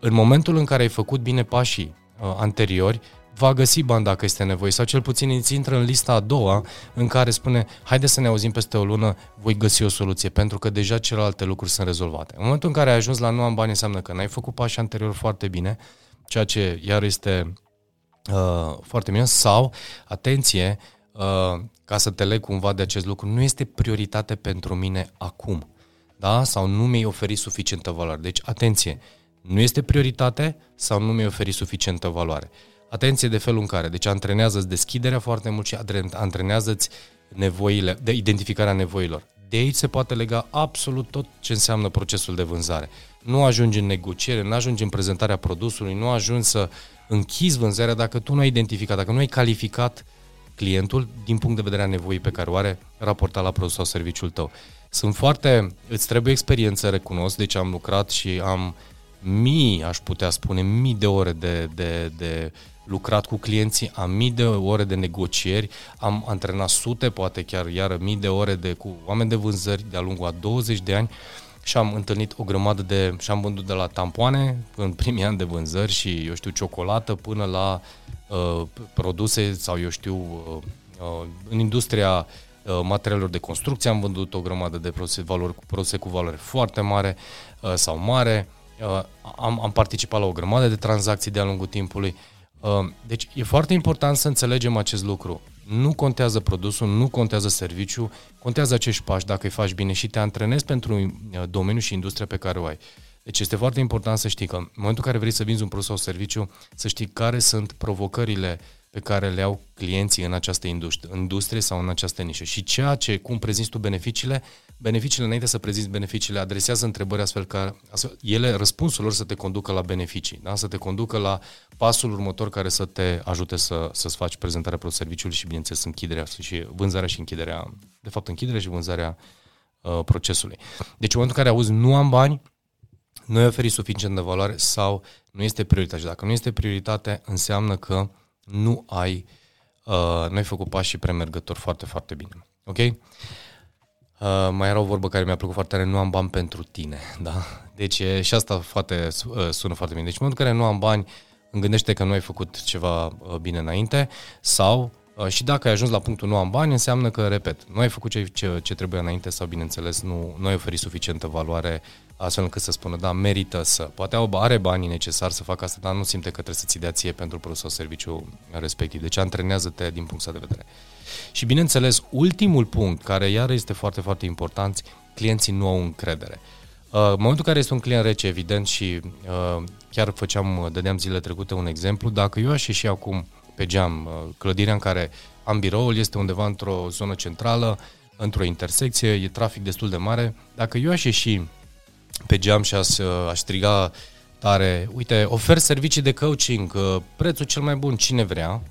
În 0.00 0.12
momentul 0.12 0.56
în 0.56 0.64
care 0.64 0.82
ai 0.82 0.88
făcut 0.88 1.20
bine 1.20 1.42
pașii 1.42 1.94
uh, 2.20 2.34
anteriori, 2.38 3.00
va 3.34 3.52
găsi 3.52 3.82
bani 3.82 4.04
dacă 4.04 4.24
este 4.24 4.44
nevoie 4.44 4.70
sau 4.70 4.84
cel 4.84 5.02
puțin 5.02 5.30
îți 5.30 5.54
intră 5.54 5.76
în 5.76 5.84
lista 5.84 6.12
a 6.12 6.20
doua 6.20 6.64
în 6.94 7.06
care 7.06 7.30
spune 7.30 7.66
haide 7.82 8.06
să 8.06 8.20
ne 8.20 8.26
auzim 8.26 8.50
peste 8.50 8.76
o 8.76 8.84
lună, 8.84 9.16
voi 9.36 9.56
găsi 9.56 9.82
o 9.82 9.88
soluție 9.88 10.28
pentru 10.28 10.58
că 10.58 10.70
deja 10.70 10.98
celelalte 10.98 11.44
lucruri 11.44 11.70
sunt 11.70 11.86
rezolvate. 11.86 12.34
În 12.36 12.42
momentul 12.44 12.68
în 12.68 12.74
care 12.74 12.90
ai 12.90 12.96
ajuns 12.96 13.18
la 13.18 13.30
nu 13.30 13.42
am 13.42 13.54
bani 13.54 13.70
înseamnă 13.70 14.00
că 14.00 14.12
n-ai 14.12 14.28
făcut 14.28 14.54
pașii 14.54 14.80
anterior 14.80 15.12
foarte 15.12 15.48
bine, 15.48 15.76
ceea 16.26 16.44
ce 16.44 16.80
iar 16.84 17.02
este 17.02 17.52
uh, 18.32 18.76
foarte 18.82 19.10
bine 19.10 19.24
sau, 19.24 19.72
atenție, 20.08 20.78
uh, 21.12 21.60
ca 21.84 21.98
să 21.98 22.10
te 22.10 22.24
leg 22.24 22.40
cumva 22.40 22.72
de 22.72 22.82
acest 22.82 23.06
lucru, 23.06 23.28
nu 23.28 23.42
este 23.42 23.64
prioritate 23.64 24.34
pentru 24.34 24.74
mine 24.74 25.10
acum 25.18 25.66
da? 26.22 26.44
sau 26.44 26.66
nu 26.66 26.86
mi-ai 26.86 27.04
oferit 27.04 27.38
suficientă 27.38 27.90
valoare. 27.90 28.20
Deci, 28.20 28.40
atenție, 28.44 28.98
nu 29.40 29.60
este 29.60 29.82
prioritate 29.82 30.56
sau 30.74 31.00
nu 31.00 31.12
mi-ai 31.12 31.26
oferit 31.26 31.54
suficientă 31.54 32.08
valoare. 32.08 32.50
Atenție 32.92 33.28
de 33.28 33.38
felul 33.38 33.60
în 33.60 33.66
care, 33.66 33.88
deci 33.88 34.06
antrenează-ți 34.06 34.68
deschiderea 34.68 35.18
foarte 35.18 35.50
mult 35.50 35.66
și 35.66 35.76
antrenează-ți 36.12 36.88
nevoile, 37.28 37.98
de 38.02 38.12
identificarea 38.12 38.72
nevoilor. 38.72 39.26
De 39.48 39.56
aici 39.56 39.74
se 39.74 39.88
poate 39.88 40.14
lega 40.14 40.46
absolut 40.50 41.10
tot 41.10 41.26
ce 41.40 41.52
înseamnă 41.52 41.88
procesul 41.88 42.34
de 42.34 42.42
vânzare. 42.42 42.88
Nu 43.22 43.44
ajungi 43.44 43.78
în 43.78 43.86
negociere, 43.86 44.42
nu 44.42 44.54
ajungi 44.54 44.82
în 44.82 44.88
prezentarea 44.88 45.36
produsului, 45.36 45.94
nu 45.94 46.08
ajungi 46.08 46.46
să 46.46 46.68
închizi 47.08 47.58
vânzarea 47.58 47.94
dacă 47.94 48.18
tu 48.18 48.34
nu 48.34 48.40
ai 48.40 48.46
identificat, 48.46 48.96
dacă 48.96 49.12
nu 49.12 49.18
ai 49.18 49.26
calificat 49.26 50.04
clientul 50.54 51.08
din 51.24 51.38
punct 51.38 51.56
de 51.56 51.62
vedere 51.62 51.82
a 51.82 51.86
nevoii 51.86 52.20
pe 52.20 52.30
care 52.30 52.50
o 52.50 52.56
are 52.56 52.78
raportat 52.98 53.42
la 53.42 53.50
produs 53.50 53.74
sau 53.74 53.84
serviciul 53.84 54.30
tău. 54.30 54.50
Sunt 54.90 55.14
foarte, 55.14 55.74
îți 55.88 56.06
trebuie 56.06 56.32
experiență, 56.32 56.88
recunosc, 56.88 57.36
deci 57.36 57.54
am 57.54 57.70
lucrat 57.70 58.10
și 58.10 58.40
am 58.44 58.74
mii, 59.22 59.84
aș 59.84 59.98
putea 59.98 60.30
spune, 60.30 60.62
mii 60.62 60.94
de 60.94 61.06
ore 61.06 61.32
de, 61.32 61.68
de, 61.74 62.12
de 62.16 62.52
lucrat 62.84 63.26
cu 63.26 63.36
clienții, 63.36 63.90
am 63.94 64.10
mii 64.10 64.30
de 64.30 64.44
ore 64.44 64.84
de 64.84 64.94
negocieri, 64.94 65.70
am 65.98 66.24
antrenat 66.28 66.68
sute, 66.68 67.10
poate 67.10 67.42
chiar 67.42 67.66
iară 67.66 67.96
mii 68.00 68.16
de 68.16 68.28
ore 68.28 68.54
de, 68.54 68.72
cu 68.72 68.96
oameni 69.04 69.28
de 69.28 69.34
vânzări 69.34 69.84
de-a 69.90 70.00
lungul 70.00 70.26
a 70.26 70.34
20 70.40 70.80
de 70.80 70.94
ani 70.94 71.10
și 71.62 71.76
am 71.76 71.94
întâlnit 71.94 72.34
o 72.36 72.44
grămadă 72.44 72.82
de, 72.82 73.16
și 73.18 73.30
am 73.30 73.40
vândut 73.40 73.66
de 73.66 73.72
la 73.72 73.86
tampoane 73.86 74.64
în 74.76 74.92
primii 74.92 75.24
ani 75.24 75.36
de 75.36 75.44
vânzări 75.44 75.92
și, 75.92 76.26
eu 76.26 76.34
știu, 76.34 76.50
ciocolată 76.50 77.14
până 77.14 77.44
la 77.44 77.80
uh, 78.28 78.66
produse 78.94 79.52
sau, 79.52 79.80
eu 79.80 79.88
știu, 79.88 80.14
uh, 80.14 80.62
uh, 81.00 81.26
în 81.48 81.58
industria 81.58 82.26
uh, 82.62 82.80
materialelor 82.82 83.30
de 83.30 83.38
construcție 83.38 83.90
am 83.90 84.00
vândut 84.00 84.34
o 84.34 84.40
grămadă 84.40 84.78
de 84.78 84.90
produse, 84.90 85.22
valori, 85.22 85.54
produse 85.66 85.96
cu 85.96 86.08
valoare 86.08 86.36
foarte 86.36 86.80
mare 86.80 87.16
uh, 87.60 87.72
sau 87.74 87.98
mare, 87.98 88.48
uh, 88.48 88.61
am, 89.36 89.60
am 89.60 89.72
participat 89.72 90.20
la 90.20 90.26
o 90.26 90.32
grămadă 90.32 90.68
de 90.68 90.76
tranzacții 90.76 91.30
de-a 91.30 91.44
lungul 91.44 91.66
timpului, 91.66 92.16
uh, 92.60 92.70
deci 93.06 93.28
e 93.34 93.42
foarte 93.42 93.72
important 93.72 94.16
să 94.16 94.28
înțelegem 94.28 94.76
acest 94.76 95.04
lucru. 95.04 95.40
Nu 95.68 95.94
contează 95.94 96.40
produsul, 96.40 96.88
nu 96.88 97.08
contează 97.08 97.48
serviciu, 97.48 98.12
contează 98.38 98.74
acești 98.74 99.02
pași 99.02 99.26
dacă 99.26 99.40
îi 99.42 99.50
faci 99.50 99.74
bine 99.74 99.92
și 99.92 100.08
te 100.08 100.18
antrenezi 100.18 100.64
pentru 100.64 100.94
uh, 100.94 101.42
domeniul 101.50 101.82
și 101.82 101.94
industria 101.94 102.26
pe 102.26 102.36
care 102.36 102.58
o 102.58 102.64
ai. 102.64 102.78
Deci 103.22 103.40
este 103.40 103.56
foarte 103.56 103.80
important 103.80 104.18
să 104.18 104.28
știi 104.28 104.46
că 104.46 104.56
în 104.56 104.68
momentul 104.74 105.04
în 105.04 105.10
care 105.10 105.18
vrei 105.18 105.30
să 105.32 105.44
vinzi 105.44 105.62
un 105.62 105.68
produs 105.68 105.86
sau 105.86 105.96
serviciu, 105.96 106.50
să 106.74 106.88
știi 106.88 107.06
care 107.06 107.38
sunt 107.38 107.72
provocările 107.72 108.60
pe 108.90 109.00
care 109.00 109.30
le 109.30 109.42
au 109.42 109.60
clienții 109.74 110.24
în 110.24 110.32
această 110.32 110.66
industrie 111.14 111.60
sau 111.60 111.78
în 111.78 111.88
această 111.88 112.22
nișă. 112.22 112.44
Și 112.44 112.62
ceea 112.62 112.94
ce, 112.94 113.16
cum 113.16 113.38
prezinți 113.38 113.70
tu 113.70 113.78
beneficiile, 113.78 114.42
beneficiile 114.82 115.24
înainte 115.24 115.46
să 115.46 115.58
prezinți 115.58 115.88
beneficiile, 115.88 116.38
adresează 116.38 116.84
întrebări 116.84 117.22
astfel 117.22 117.44
că 117.44 117.74
astfel, 117.90 118.16
ele, 118.20 118.52
răspunsul 118.52 119.04
lor 119.04 119.12
să 119.12 119.24
te 119.24 119.34
conducă 119.34 119.72
la 119.72 119.80
beneficii, 119.80 120.40
da? 120.42 120.54
să 120.54 120.68
te 120.68 120.76
conducă 120.76 121.18
la 121.18 121.38
pasul 121.76 122.12
următor 122.12 122.48
care 122.48 122.68
să 122.68 122.84
te 122.84 123.20
ajute 123.24 123.56
să, 123.56 123.90
să-ți 123.92 124.16
faci 124.16 124.36
prezentarea 124.36 124.78
produs 124.78 124.96
serviciului 124.96 125.36
și, 125.36 125.46
bineînțeles, 125.46 125.84
închiderea 125.84 126.24
și 126.24 126.66
vânzarea 126.74 127.08
și 127.08 127.18
închiderea, 127.18 127.74
de 128.00 128.08
fapt, 128.08 128.28
închiderea 128.28 128.60
și 128.60 128.68
vânzarea 128.68 129.16
uh, 129.80 130.00
procesului. 130.04 130.56
Deci, 130.98 131.14
în 131.14 131.20
momentul 131.20 131.38
în 131.38 131.44
care 131.44 131.48
auzi 131.48 131.72
nu 131.72 131.94
am 131.94 132.08
bani, 132.08 132.42
nu 133.26 133.38
ai 133.38 133.46
oferit 133.46 133.72
suficient 133.72 134.14
de 134.14 134.20
valoare 134.20 134.56
sau 134.56 135.02
nu 135.30 135.42
este 135.42 135.64
prioritate. 135.64 136.00
Și 136.00 136.06
dacă 136.08 136.24
nu 136.24 136.30
este 136.30 136.52
prioritate, 136.52 137.20
înseamnă 137.24 137.76
că 137.76 138.10
nu 138.44 138.84
ai, 138.86 139.26
uh, 139.84 140.26
nu 140.30 140.36
ai 140.36 140.44
făcut 140.44 140.68
pașii 140.68 140.98
premergători 140.98 141.58
foarte, 141.58 141.86
foarte 141.86 142.14
bine. 142.14 142.46
Ok? 142.64 142.78
Uh, 144.22 144.48
mai 144.52 144.68
era 144.68 144.78
o 144.78 144.84
vorbă 144.84 145.08
care 145.08 145.24
mi-a 145.24 145.36
plăcut 145.36 145.54
foarte 145.54 145.76
tare, 145.76 145.88
nu 145.88 145.98
am 145.98 146.10
bani 146.10 146.28
pentru 146.28 146.62
tine, 146.62 146.98
da? 147.22 147.32
Deci 147.74 148.02
și 148.20 148.34
asta 148.34 148.58
foarte, 148.58 149.08
uh, 149.26 149.48
sună 149.50 149.74
foarte 149.74 149.94
bine. 149.94 150.06
Deci 150.06 150.20
în 150.20 150.26
momentul 150.26 150.44
în 150.44 150.52
care 150.52 150.52
nu 150.52 150.64
am 150.64 150.78
bani, 150.78 151.06
îmi 151.50 151.62
gândește 151.62 151.92
că 151.92 152.04
nu 152.04 152.12
ai 152.12 152.20
făcut 152.20 152.62
ceva 152.62 153.06
uh, 153.06 153.34
bine 153.40 153.58
înainte 153.58 154.08
sau 154.40 154.82
uh, 154.82 155.01
și 155.28 155.44
dacă 155.44 155.66
ai 155.66 155.72
ajuns 155.72 155.90
la 155.90 155.98
punctul 155.98 156.28
nu 156.28 156.36
am 156.36 156.50
bani, 156.50 156.72
înseamnă 156.72 157.10
că, 157.10 157.28
repet, 157.28 157.56
nu 157.72 157.80
ai 157.80 157.88
făcut 157.88 158.10
ce, 158.10 158.24
ce, 158.24 158.60
ce 158.62 158.74
trebuie 158.74 159.00
înainte 159.00 159.30
sau, 159.30 159.46
bineînțeles, 159.46 160.02
nu, 160.02 160.36
nu 160.38 160.46
ai 160.46 160.54
oferit 160.54 160.78
suficientă 160.78 161.26
valoare 161.26 161.82
astfel 162.16 162.44
încât 162.44 162.62
să 162.62 162.70
spună, 162.70 162.96
da, 162.96 163.12
merită 163.12 163.62
să, 163.62 163.82
poate 163.82 164.28
are 164.32 164.58
banii 164.58 164.88
necesari 164.88 165.32
să 165.32 165.42
facă 165.42 165.64
asta, 165.64 165.78
dar 165.80 165.94
nu 165.94 166.02
simte 166.02 166.26
că 166.26 166.34
trebuie 166.34 166.54
să-ți 166.54 166.78
dea 166.78 166.90
ție 166.90 167.12
pentru 167.12 167.38
produs 167.38 167.58
sau 167.58 167.70
serviciu 167.70 168.38
respectiv. 168.50 169.00
Deci 169.00 169.16
antrenează-te 169.16 169.90
din 169.90 170.04
punctul 170.04 170.32
de 170.32 170.38
vedere. 170.38 170.66
Și 171.32 171.46
bineînțeles, 171.46 172.02
ultimul 172.10 172.64
punct, 172.64 173.02
care 173.02 173.28
iar 173.28 173.50
este 173.50 173.72
foarte, 173.72 174.00
foarte 174.00 174.26
important, 174.26 174.82
clienții 175.14 175.52
nu 175.52 175.68
au 175.68 175.80
încredere. 175.80 176.40
Uh, 176.90 176.98
în 176.98 177.08
momentul 177.08 177.36
în 177.36 177.44
care 177.44 177.58
este 177.58 177.74
un 177.74 177.80
client 177.80 178.04
rece, 178.04 178.26
evident, 178.26 178.66
și 178.66 179.00
uh, 179.04 179.62
chiar 179.90 180.12
făceam, 180.14 180.68
dădeam 180.72 180.98
zile 180.98 181.20
trecute 181.20 181.54
un 181.54 181.66
exemplu, 181.66 182.10
dacă 182.10 182.40
eu 182.40 182.50
aș 182.50 182.66
ieși 182.66 182.86
acum 182.86 183.26
pe 183.54 183.66
geam, 183.66 184.06
uh, 184.06 184.34
clădirea 184.38 184.72
în 184.72 184.78
care 184.78 185.10
am 185.44 185.58
biroul 185.58 185.96
este 185.96 186.18
undeva 186.18 186.46
într-o 186.46 186.86
zonă 186.90 187.14
centrală, 187.14 187.78
într-o 188.16 188.44
intersecție, 188.44 189.12
e 189.12 189.28
trafic 189.28 189.62
destul 189.62 189.90
de 189.90 189.96
mare, 189.96 190.34
dacă 190.54 190.78
eu 190.78 190.90
aș 190.90 191.04
ieși 191.04 191.40
pe 192.26 192.38
geam 192.38 192.62
și 192.62 192.74
aș, 192.74 192.98
aș 193.30 193.38
striga 193.38 193.92
tare, 194.38 194.88
uite, 194.92 195.24
ofer 195.28 195.58
servicii 195.58 196.02
de 196.02 196.12
coaching, 196.12 196.76
prețul 197.16 197.46
cel 197.46 197.62
mai 197.62 197.76
bun, 197.76 197.96
cine 197.96 198.22
vrea, 198.22 198.62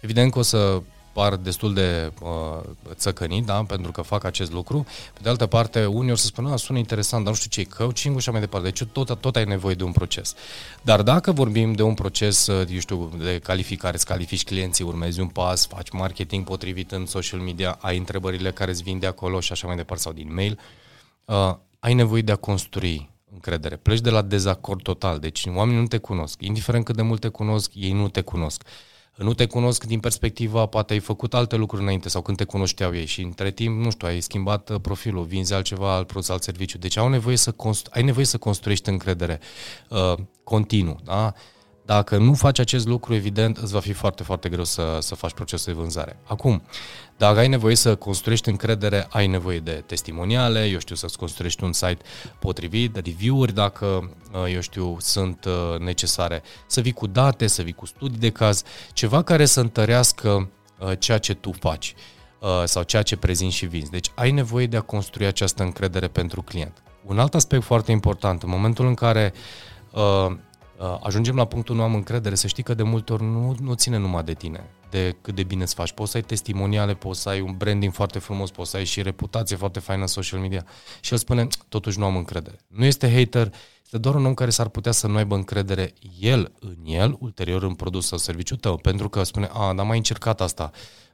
evident 0.00 0.32
că 0.32 0.38
o 0.38 0.42
să 0.42 0.82
par 1.12 1.36
destul 1.36 1.74
de 1.74 2.12
uh, 2.22 2.60
țăcănit, 2.94 3.44
da, 3.44 3.64
pentru 3.64 3.92
că 3.92 4.02
fac 4.02 4.24
acest 4.24 4.52
lucru. 4.52 4.86
Pe 5.12 5.20
de 5.22 5.28
altă 5.28 5.46
parte, 5.46 5.84
unii 5.84 6.12
o 6.12 6.14
să 6.14 6.26
spună, 6.26 6.56
sună 6.56 6.78
interesant, 6.78 7.24
dar 7.24 7.32
nu 7.32 7.38
știu 7.38 7.50
ce 7.50 7.60
e 7.60 7.76
coaching 7.76 8.14
și 8.14 8.18
așa 8.18 8.30
mai 8.30 8.40
departe. 8.40 8.68
Deci 8.68 8.88
tot, 8.92 9.20
tot 9.20 9.36
ai 9.36 9.44
nevoie 9.44 9.74
de 9.74 9.84
un 9.84 9.92
proces. 9.92 10.34
Dar 10.82 11.02
dacă 11.02 11.32
vorbim 11.32 11.72
de 11.72 11.82
un 11.82 11.94
proces, 11.94 12.46
uh, 12.46 12.68
eu 12.72 12.78
știu, 12.78 13.12
de 13.18 13.38
calificare, 13.38 13.94
îți 13.94 14.06
califici 14.06 14.44
clienții, 14.44 14.84
urmezi 14.84 15.20
un 15.20 15.28
pas, 15.28 15.66
faci 15.66 15.90
marketing 15.90 16.44
potrivit 16.44 16.92
în 16.92 17.06
social 17.06 17.40
media, 17.40 17.78
ai 17.80 17.96
întrebările 17.96 18.52
care 18.52 18.70
îți 18.70 18.82
vin 18.82 18.98
de 18.98 19.06
acolo 19.06 19.40
și 19.40 19.52
așa 19.52 19.66
mai 19.66 19.76
departe 19.76 20.02
sau 20.02 20.12
din 20.12 20.34
mail, 20.34 20.58
uh, 21.24 21.54
ai 21.78 21.94
nevoie 21.94 22.22
de 22.22 22.32
a 22.32 22.36
construi 22.36 23.10
încredere. 23.32 23.76
Pleci 23.76 24.00
de 24.00 24.10
la 24.10 24.22
dezacord 24.22 24.82
total. 24.82 25.18
Deci 25.18 25.46
oamenii 25.54 25.80
nu 25.80 25.86
te 25.86 25.98
cunosc. 25.98 26.42
Indiferent 26.42 26.84
cât 26.84 26.96
de 26.96 27.02
mult 27.02 27.20
te 27.20 27.28
cunosc, 27.28 27.70
ei 27.74 27.92
nu 27.92 28.08
te 28.08 28.20
cunosc. 28.20 28.62
Nu 29.16 29.34
te 29.34 29.46
cunosc 29.46 29.84
din 29.84 30.00
perspectiva, 30.00 30.66
poate 30.66 30.92
ai 30.92 30.98
făcut 30.98 31.34
alte 31.34 31.56
lucruri 31.56 31.82
înainte 31.82 32.08
sau 32.08 32.22
când 32.22 32.36
te 32.36 32.44
cunoșteau 32.44 32.94
ei 32.94 33.06
și 33.06 33.22
între 33.22 33.50
timp, 33.50 33.84
nu 33.84 33.90
știu, 33.90 34.08
ai 34.08 34.20
schimbat 34.20 34.68
uh, 34.70 34.80
profilul, 34.80 35.24
vinzi 35.24 35.52
altceva, 35.54 35.94
alt 35.94 36.06
produs, 36.06 36.28
alt 36.28 36.42
serviciu. 36.42 36.78
Deci 36.78 36.96
au 36.96 37.08
nevoie 37.08 37.36
să 37.36 37.52
constru- 37.52 37.92
ai 37.94 38.02
nevoie 38.02 38.24
să 38.24 38.38
construiești 38.38 38.88
încredere 38.88 39.40
uh, 39.88 40.14
continuu. 40.44 41.00
Da? 41.04 41.34
Dacă 41.84 42.16
nu 42.16 42.34
faci 42.34 42.58
acest 42.58 42.86
lucru, 42.86 43.14
evident, 43.14 43.56
îți 43.56 43.72
va 43.72 43.80
fi 43.80 43.92
foarte, 43.92 44.22
foarte 44.22 44.48
greu 44.48 44.64
să, 44.64 44.98
să 45.00 45.14
faci 45.14 45.32
procesul 45.32 45.72
de 45.72 45.80
vânzare. 45.80 46.16
Acum, 46.24 46.62
dacă 47.16 47.38
ai 47.38 47.48
nevoie 47.48 47.74
să 47.74 47.96
construiești 47.96 48.48
încredere, 48.48 49.06
ai 49.10 49.26
nevoie 49.26 49.58
de 49.58 49.82
testimoniale, 49.86 50.66
eu 50.66 50.78
știu, 50.78 50.94
să-ți 50.94 51.18
construiești 51.18 51.64
un 51.64 51.72
site 51.72 51.98
potrivit, 52.38 52.92
de 52.92 53.00
review-uri 53.00 53.54
dacă, 53.54 54.10
uh, 54.32 54.52
eu 54.52 54.60
știu, 54.60 54.96
sunt 55.00 55.44
uh, 55.44 55.78
necesare, 55.78 56.42
să 56.66 56.80
vii 56.80 56.92
cu 56.92 57.06
date, 57.06 57.46
să 57.46 57.62
vii 57.62 57.72
cu 57.72 57.86
studii 57.86 58.18
de 58.18 58.30
caz, 58.30 58.62
ceva 58.92 59.22
care 59.22 59.44
să 59.44 59.60
întărească 59.60 60.50
uh, 60.78 60.92
ceea 60.98 61.18
ce 61.18 61.34
tu 61.34 61.52
faci 61.52 61.94
sau 62.64 62.82
ceea 62.82 63.02
ce 63.02 63.16
prezinți 63.16 63.56
și 63.56 63.66
vinzi. 63.66 63.90
Deci 63.90 64.10
ai 64.14 64.30
nevoie 64.30 64.66
de 64.66 64.76
a 64.76 64.80
construi 64.80 65.26
această 65.26 65.62
încredere 65.62 66.08
pentru 66.08 66.42
client. 66.42 66.82
Un 67.04 67.18
alt 67.18 67.34
aspect 67.34 67.62
foarte 67.62 67.92
important, 67.92 68.42
în 68.42 68.48
momentul 68.48 68.86
în 68.86 68.94
care 68.94 69.32
uh, 69.92 70.36
ajungem 71.02 71.36
la 71.36 71.44
punctul 71.44 71.76
nu 71.76 71.82
am 71.82 71.94
încredere, 71.94 72.34
să 72.34 72.46
știi 72.46 72.62
că 72.62 72.74
de 72.74 72.82
multe 72.82 73.12
ori 73.12 73.22
nu, 73.22 73.56
nu 73.60 73.74
ține 73.74 73.96
numai 73.96 74.22
de 74.22 74.32
tine 74.32 74.70
de 74.92 75.16
cât 75.20 75.34
de 75.34 75.42
bine 75.42 75.62
îți 75.62 75.74
faci. 75.74 75.92
Poți 75.92 76.10
să 76.10 76.16
ai 76.16 76.22
testimoniale, 76.22 76.94
poți 76.94 77.20
să 77.20 77.28
ai 77.28 77.40
un 77.40 77.56
branding 77.56 77.92
foarte 77.92 78.18
frumos, 78.18 78.50
poți 78.50 78.70
să 78.70 78.76
ai 78.76 78.84
și 78.84 79.02
reputație 79.02 79.56
foarte 79.56 79.78
faină 79.80 80.02
în 80.02 80.08
social 80.08 80.40
media. 80.40 80.66
Și 81.00 81.12
el 81.12 81.18
spune, 81.18 81.46
totuși 81.68 81.98
nu 81.98 82.04
am 82.04 82.16
încredere. 82.16 82.56
Nu 82.66 82.84
este 82.84 83.14
hater, 83.14 83.52
este 83.82 83.98
doar 83.98 84.14
un 84.14 84.26
om 84.26 84.34
care 84.34 84.50
s-ar 84.50 84.68
putea 84.68 84.92
să 84.92 85.06
nu 85.06 85.16
aibă 85.16 85.34
încredere 85.34 85.92
el 86.18 86.52
în 86.60 86.76
el, 86.84 87.16
ulterior 87.18 87.62
în 87.62 87.74
produs 87.74 88.06
sau 88.06 88.18
serviciu 88.18 88.56
tău, 88.56 88.76
pentru 88.76 89.08
că 89.08 89.22
spune, 89.22 89.48
a, 89.52 89.58
dar 89.58 89.78
am 89.78 89.86
mai 89.86 89.96
încercat 89.96 90.40
asta, 90.40 90.62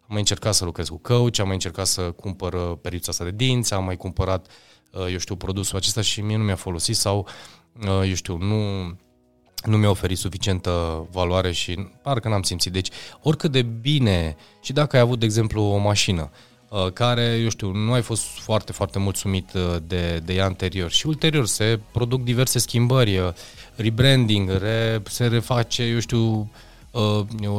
am 0.01 0.09
mai 0.09 0.19
încercat 0.19 0.55
să 0.55 0.65
lucrez 0.65 0.89
cu 0.89 0.97
coach, 0.97 1.39
am 1.39 1.47
mai 1.47 1.55
încercat 1.55 1.87
să 1.87 2.03
cumpăr 2.03 2.53
uh, 2.53 2.79
periuța 2.83 3.11
asta 3.11 3.25
de 3.25 3.31
dinți, 3.31 3.75
am 3.75 3.85
mai 3.85 3.97
cumpărat, 3.97 4.47
uh, 4.93 5.07
eu 5.13 5.19
știu, 5.19 5.37
produsul 5.37 5.77
acesta 5.77 6.01
și 6.01 6.21
mie 6.21 6.37
nu 6.37 6.45
mi-a 6.45 6.57
folosit 6.57 6.97
sau, 6.97 7.27
uh, 7.81 8.09
eu 8.09 8.15
știu, 8.15 8.37
nu 8.37 8.57
nu 9.65 9.77
mi-a 9.77 9.91
oferit 9.91 10.19
suficientă 10.19 11.07
valoare 11.11 11.53
și 11.53 11.89
parcă 12.03 12.29
n-am 12.29 12.43
simțit. 12.43 12.73
Deci, 12.73 12.89
oricât 13.23 13.53
de 13.53 13.63
bine, 13.63 14.37
și 14.63 14.73
dacă 14.73 14.97
ai 14.97 15.03
avut, 15.03 15.19
de 15.19 15.25
exemplu, 15.25 15.63
o 15.63 15.77
mașină 15.77 16.31
uh, 16.69 16.93
care, 16.93 17.39
eu 17.43 17.49
știu, 17.49 17.71
nu 17.71 17.93
ai 17.93 18.03
fost 18.03 18.23
foarte, 18.23 18.73
foarte 18.73 18.99
mulțumit 18.99 19.53
uh, 19.53 19.77
de, 19.87 20.23
de 20.25 20.35
ea 20.35 20.45
anterior 20.45 20.91
și 20.91 21.07
ulterior 21.07 21.47
se 21.47 21.81
produc 21.93 22.23
diverse 22.23 22.59
schimbări, 22.59 23.19
uh, 23.19 23.29
rebranding, 23.77 24.51
re, 24.51 25.03
se 25.05 25.27
reface, 25.27 25.83
eu 25.83 25.99
știu, 25.99 26.39
uh, 26.39 26.47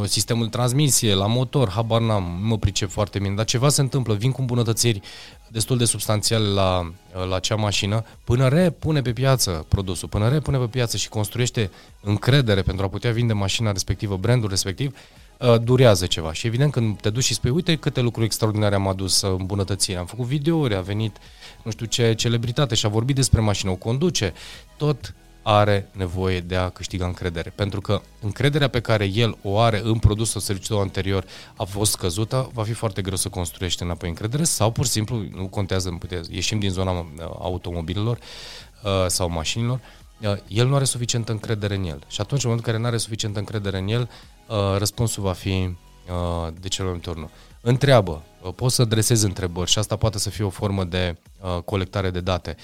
sistemul 0.05 0.43
de 0.43 0.49
transmisie, 0.49 1.13
la 1.13 1.27
motor, 1.27 1.69
habar 1.69 2.01
n-am, 2.01 2.37
nu 2.41 2.47
mă 2.47 2.57
pricep 2.57 2.89
foarte 2.89 3.19
bine, 3.19 3.35
dar 3.35 3.45
ceva 3.45 3.69
se 3.69 3.81
întâmplă, 3.81 4.13
vin 4.13 4.31
cu 4.31 4.41
îmbunătățiri 4.41 5.01
destul 5.47 5.77
de 5.77 5.85
substanțiale 5.85 6.47
la, 6.47 6.91
la 7.29 7.35
acea 7.35 7.55
mașină, 7.55 8.03
până 8.23 8.47
repune 8.47 9.01
pe 9.01 9.13
piață 9.13 9.65
produsul, 9.67 10.07
până 10.07 10.29
repune 10.29 10.57
pe 10.57 10.65
piață 10.65 10.97
și 10.97 11.09
construiește 11.09 11.71
încredere 12.01 12.61
pentru 12.61 12.85
a 12.85 12.89
putea 12.89 13.11
vinde 13.11 13.33
mașina 13.33 13.71
respectivă, 13.71 14.17
brandul 14.17 14.49
respectiv, 14.49 14.97
uh, 15.39 15.55
durează 15.61 16.05
ceva. 16.05 16.33
Și 16.33 16.47
evident 16.47 16.71
când 16.71 16.99
te 16.99 17.09
duci 17.09 17.23
și 17.23 17.33
spui, 17.33 17.49
uite 17.49 17.75
câte 17.75 18.01
lucruri 18.01 18.25
extraordinare 18.25 18.75
am 18.75 18.87
adus 18.87 19.21
uh, 19.21 19.35
îmbunătățiri, 19.39 19.97
am 19.97 20.05
făcut 20.05 20.25
videouri, 20.25 20.75
a 20.75 20.81
venit 20.81 21.17
nu 21.63 21.71
știu 21.71 21.85
ce 21.85 22.13
celebritate 22.13 22.75
și 22.75 22.85
a 22.85 22.89
vorbit 22.89 23.15
despre 23.15 23.41
mașină, 23.41 23.71
o 23.71 23.75
conduce, 23.75 24.33
tot 24.77 25.13
are 25.41 25.89
nevoie 25.91 26.39
de 26.39 26.55
a 26.55 26.69
câștiga 26.69 27.05
încredere. 27.05 27.53
Pentru 27.55 27.81
că 27.81 28.01
încrederea 28.21 28.67
pe 28.67 28.79
care 28.79 29.05
el 29.05 29.37
o 29.41 29.59
are 29.59 29.81
în 29.83 29.99
produsul 29.99 30.25
sau 30.25 30.41
serviciul 30.41 30.79
anterior 30.79 31.25
a 31.55 31.63
fost 31.63 31.91
scăzută, 31.91 32.49
va 32.53 32.63
fi 32.63 32.73
foarte 32.73 33.01
greu 33.01 33.15
să 33.15 33.29
construiești 33.29 33.83
înapoi 33.83 34.09
încredere 34.09 34.43
sau 34.43 34.71
pur 34.71 34.85
și 34.85 34.91
simplu 34.91 35.23
nu 35.35 35.47
contează, 35.47 35.97
ieșim 36.29 36.59
din 36.59 36.69
zona 36.69 36.91
uh, 36.91 37.05
automobilelor 37.39 38.17
uh, 38.83 39.05
sau 39.07 39.29
mașinilor, 39.29 39.79
uh, 40.21 40.35
el 40.47 40.67
nu 40.67 40.75
are 40.75 40.83
suficientă 40.83 41.31
încredere 41.31 41.75
în 41.75 41.83
el. 41.83 42.03
Și 42.07 42.21
atunci, 42.21 42.43
în 42.43 42.49
momentul 42.49 42.67
în 42.67 42.73
care 42.73 42.77
nu 42.77 42.85
are 42.85 42.97
suficientă 42.97 43.39
încredere 43.39 43.77
în 43.77 43.87
el, 43.87 44.09
răspunsul 44.77 45.23
va 45.23 45.33
fi 45.33 45.75
de 46.59 46.67
cel 46.67 46.83
mai 46.83 46.93
multe 46.93 47.09
ori 47.09 47.19
nu. 47.19 47.29
Întreabă, 47.61 48.23
poți 48.55 48.75
să 48.75 48.81
adresezi 48.81 49.25
întrebări 49.25 49.69
și 49.69 49.79
asta 49.79 49.95
poate 49.95 50.19
să 50.19 50.29
fie 50.29 50.43
o 50.43 50.49
formă 50.49 50.83
de 50.83 51.17
colectare 51.65 52.09
de 52.09 52.19
date 52.19 52.55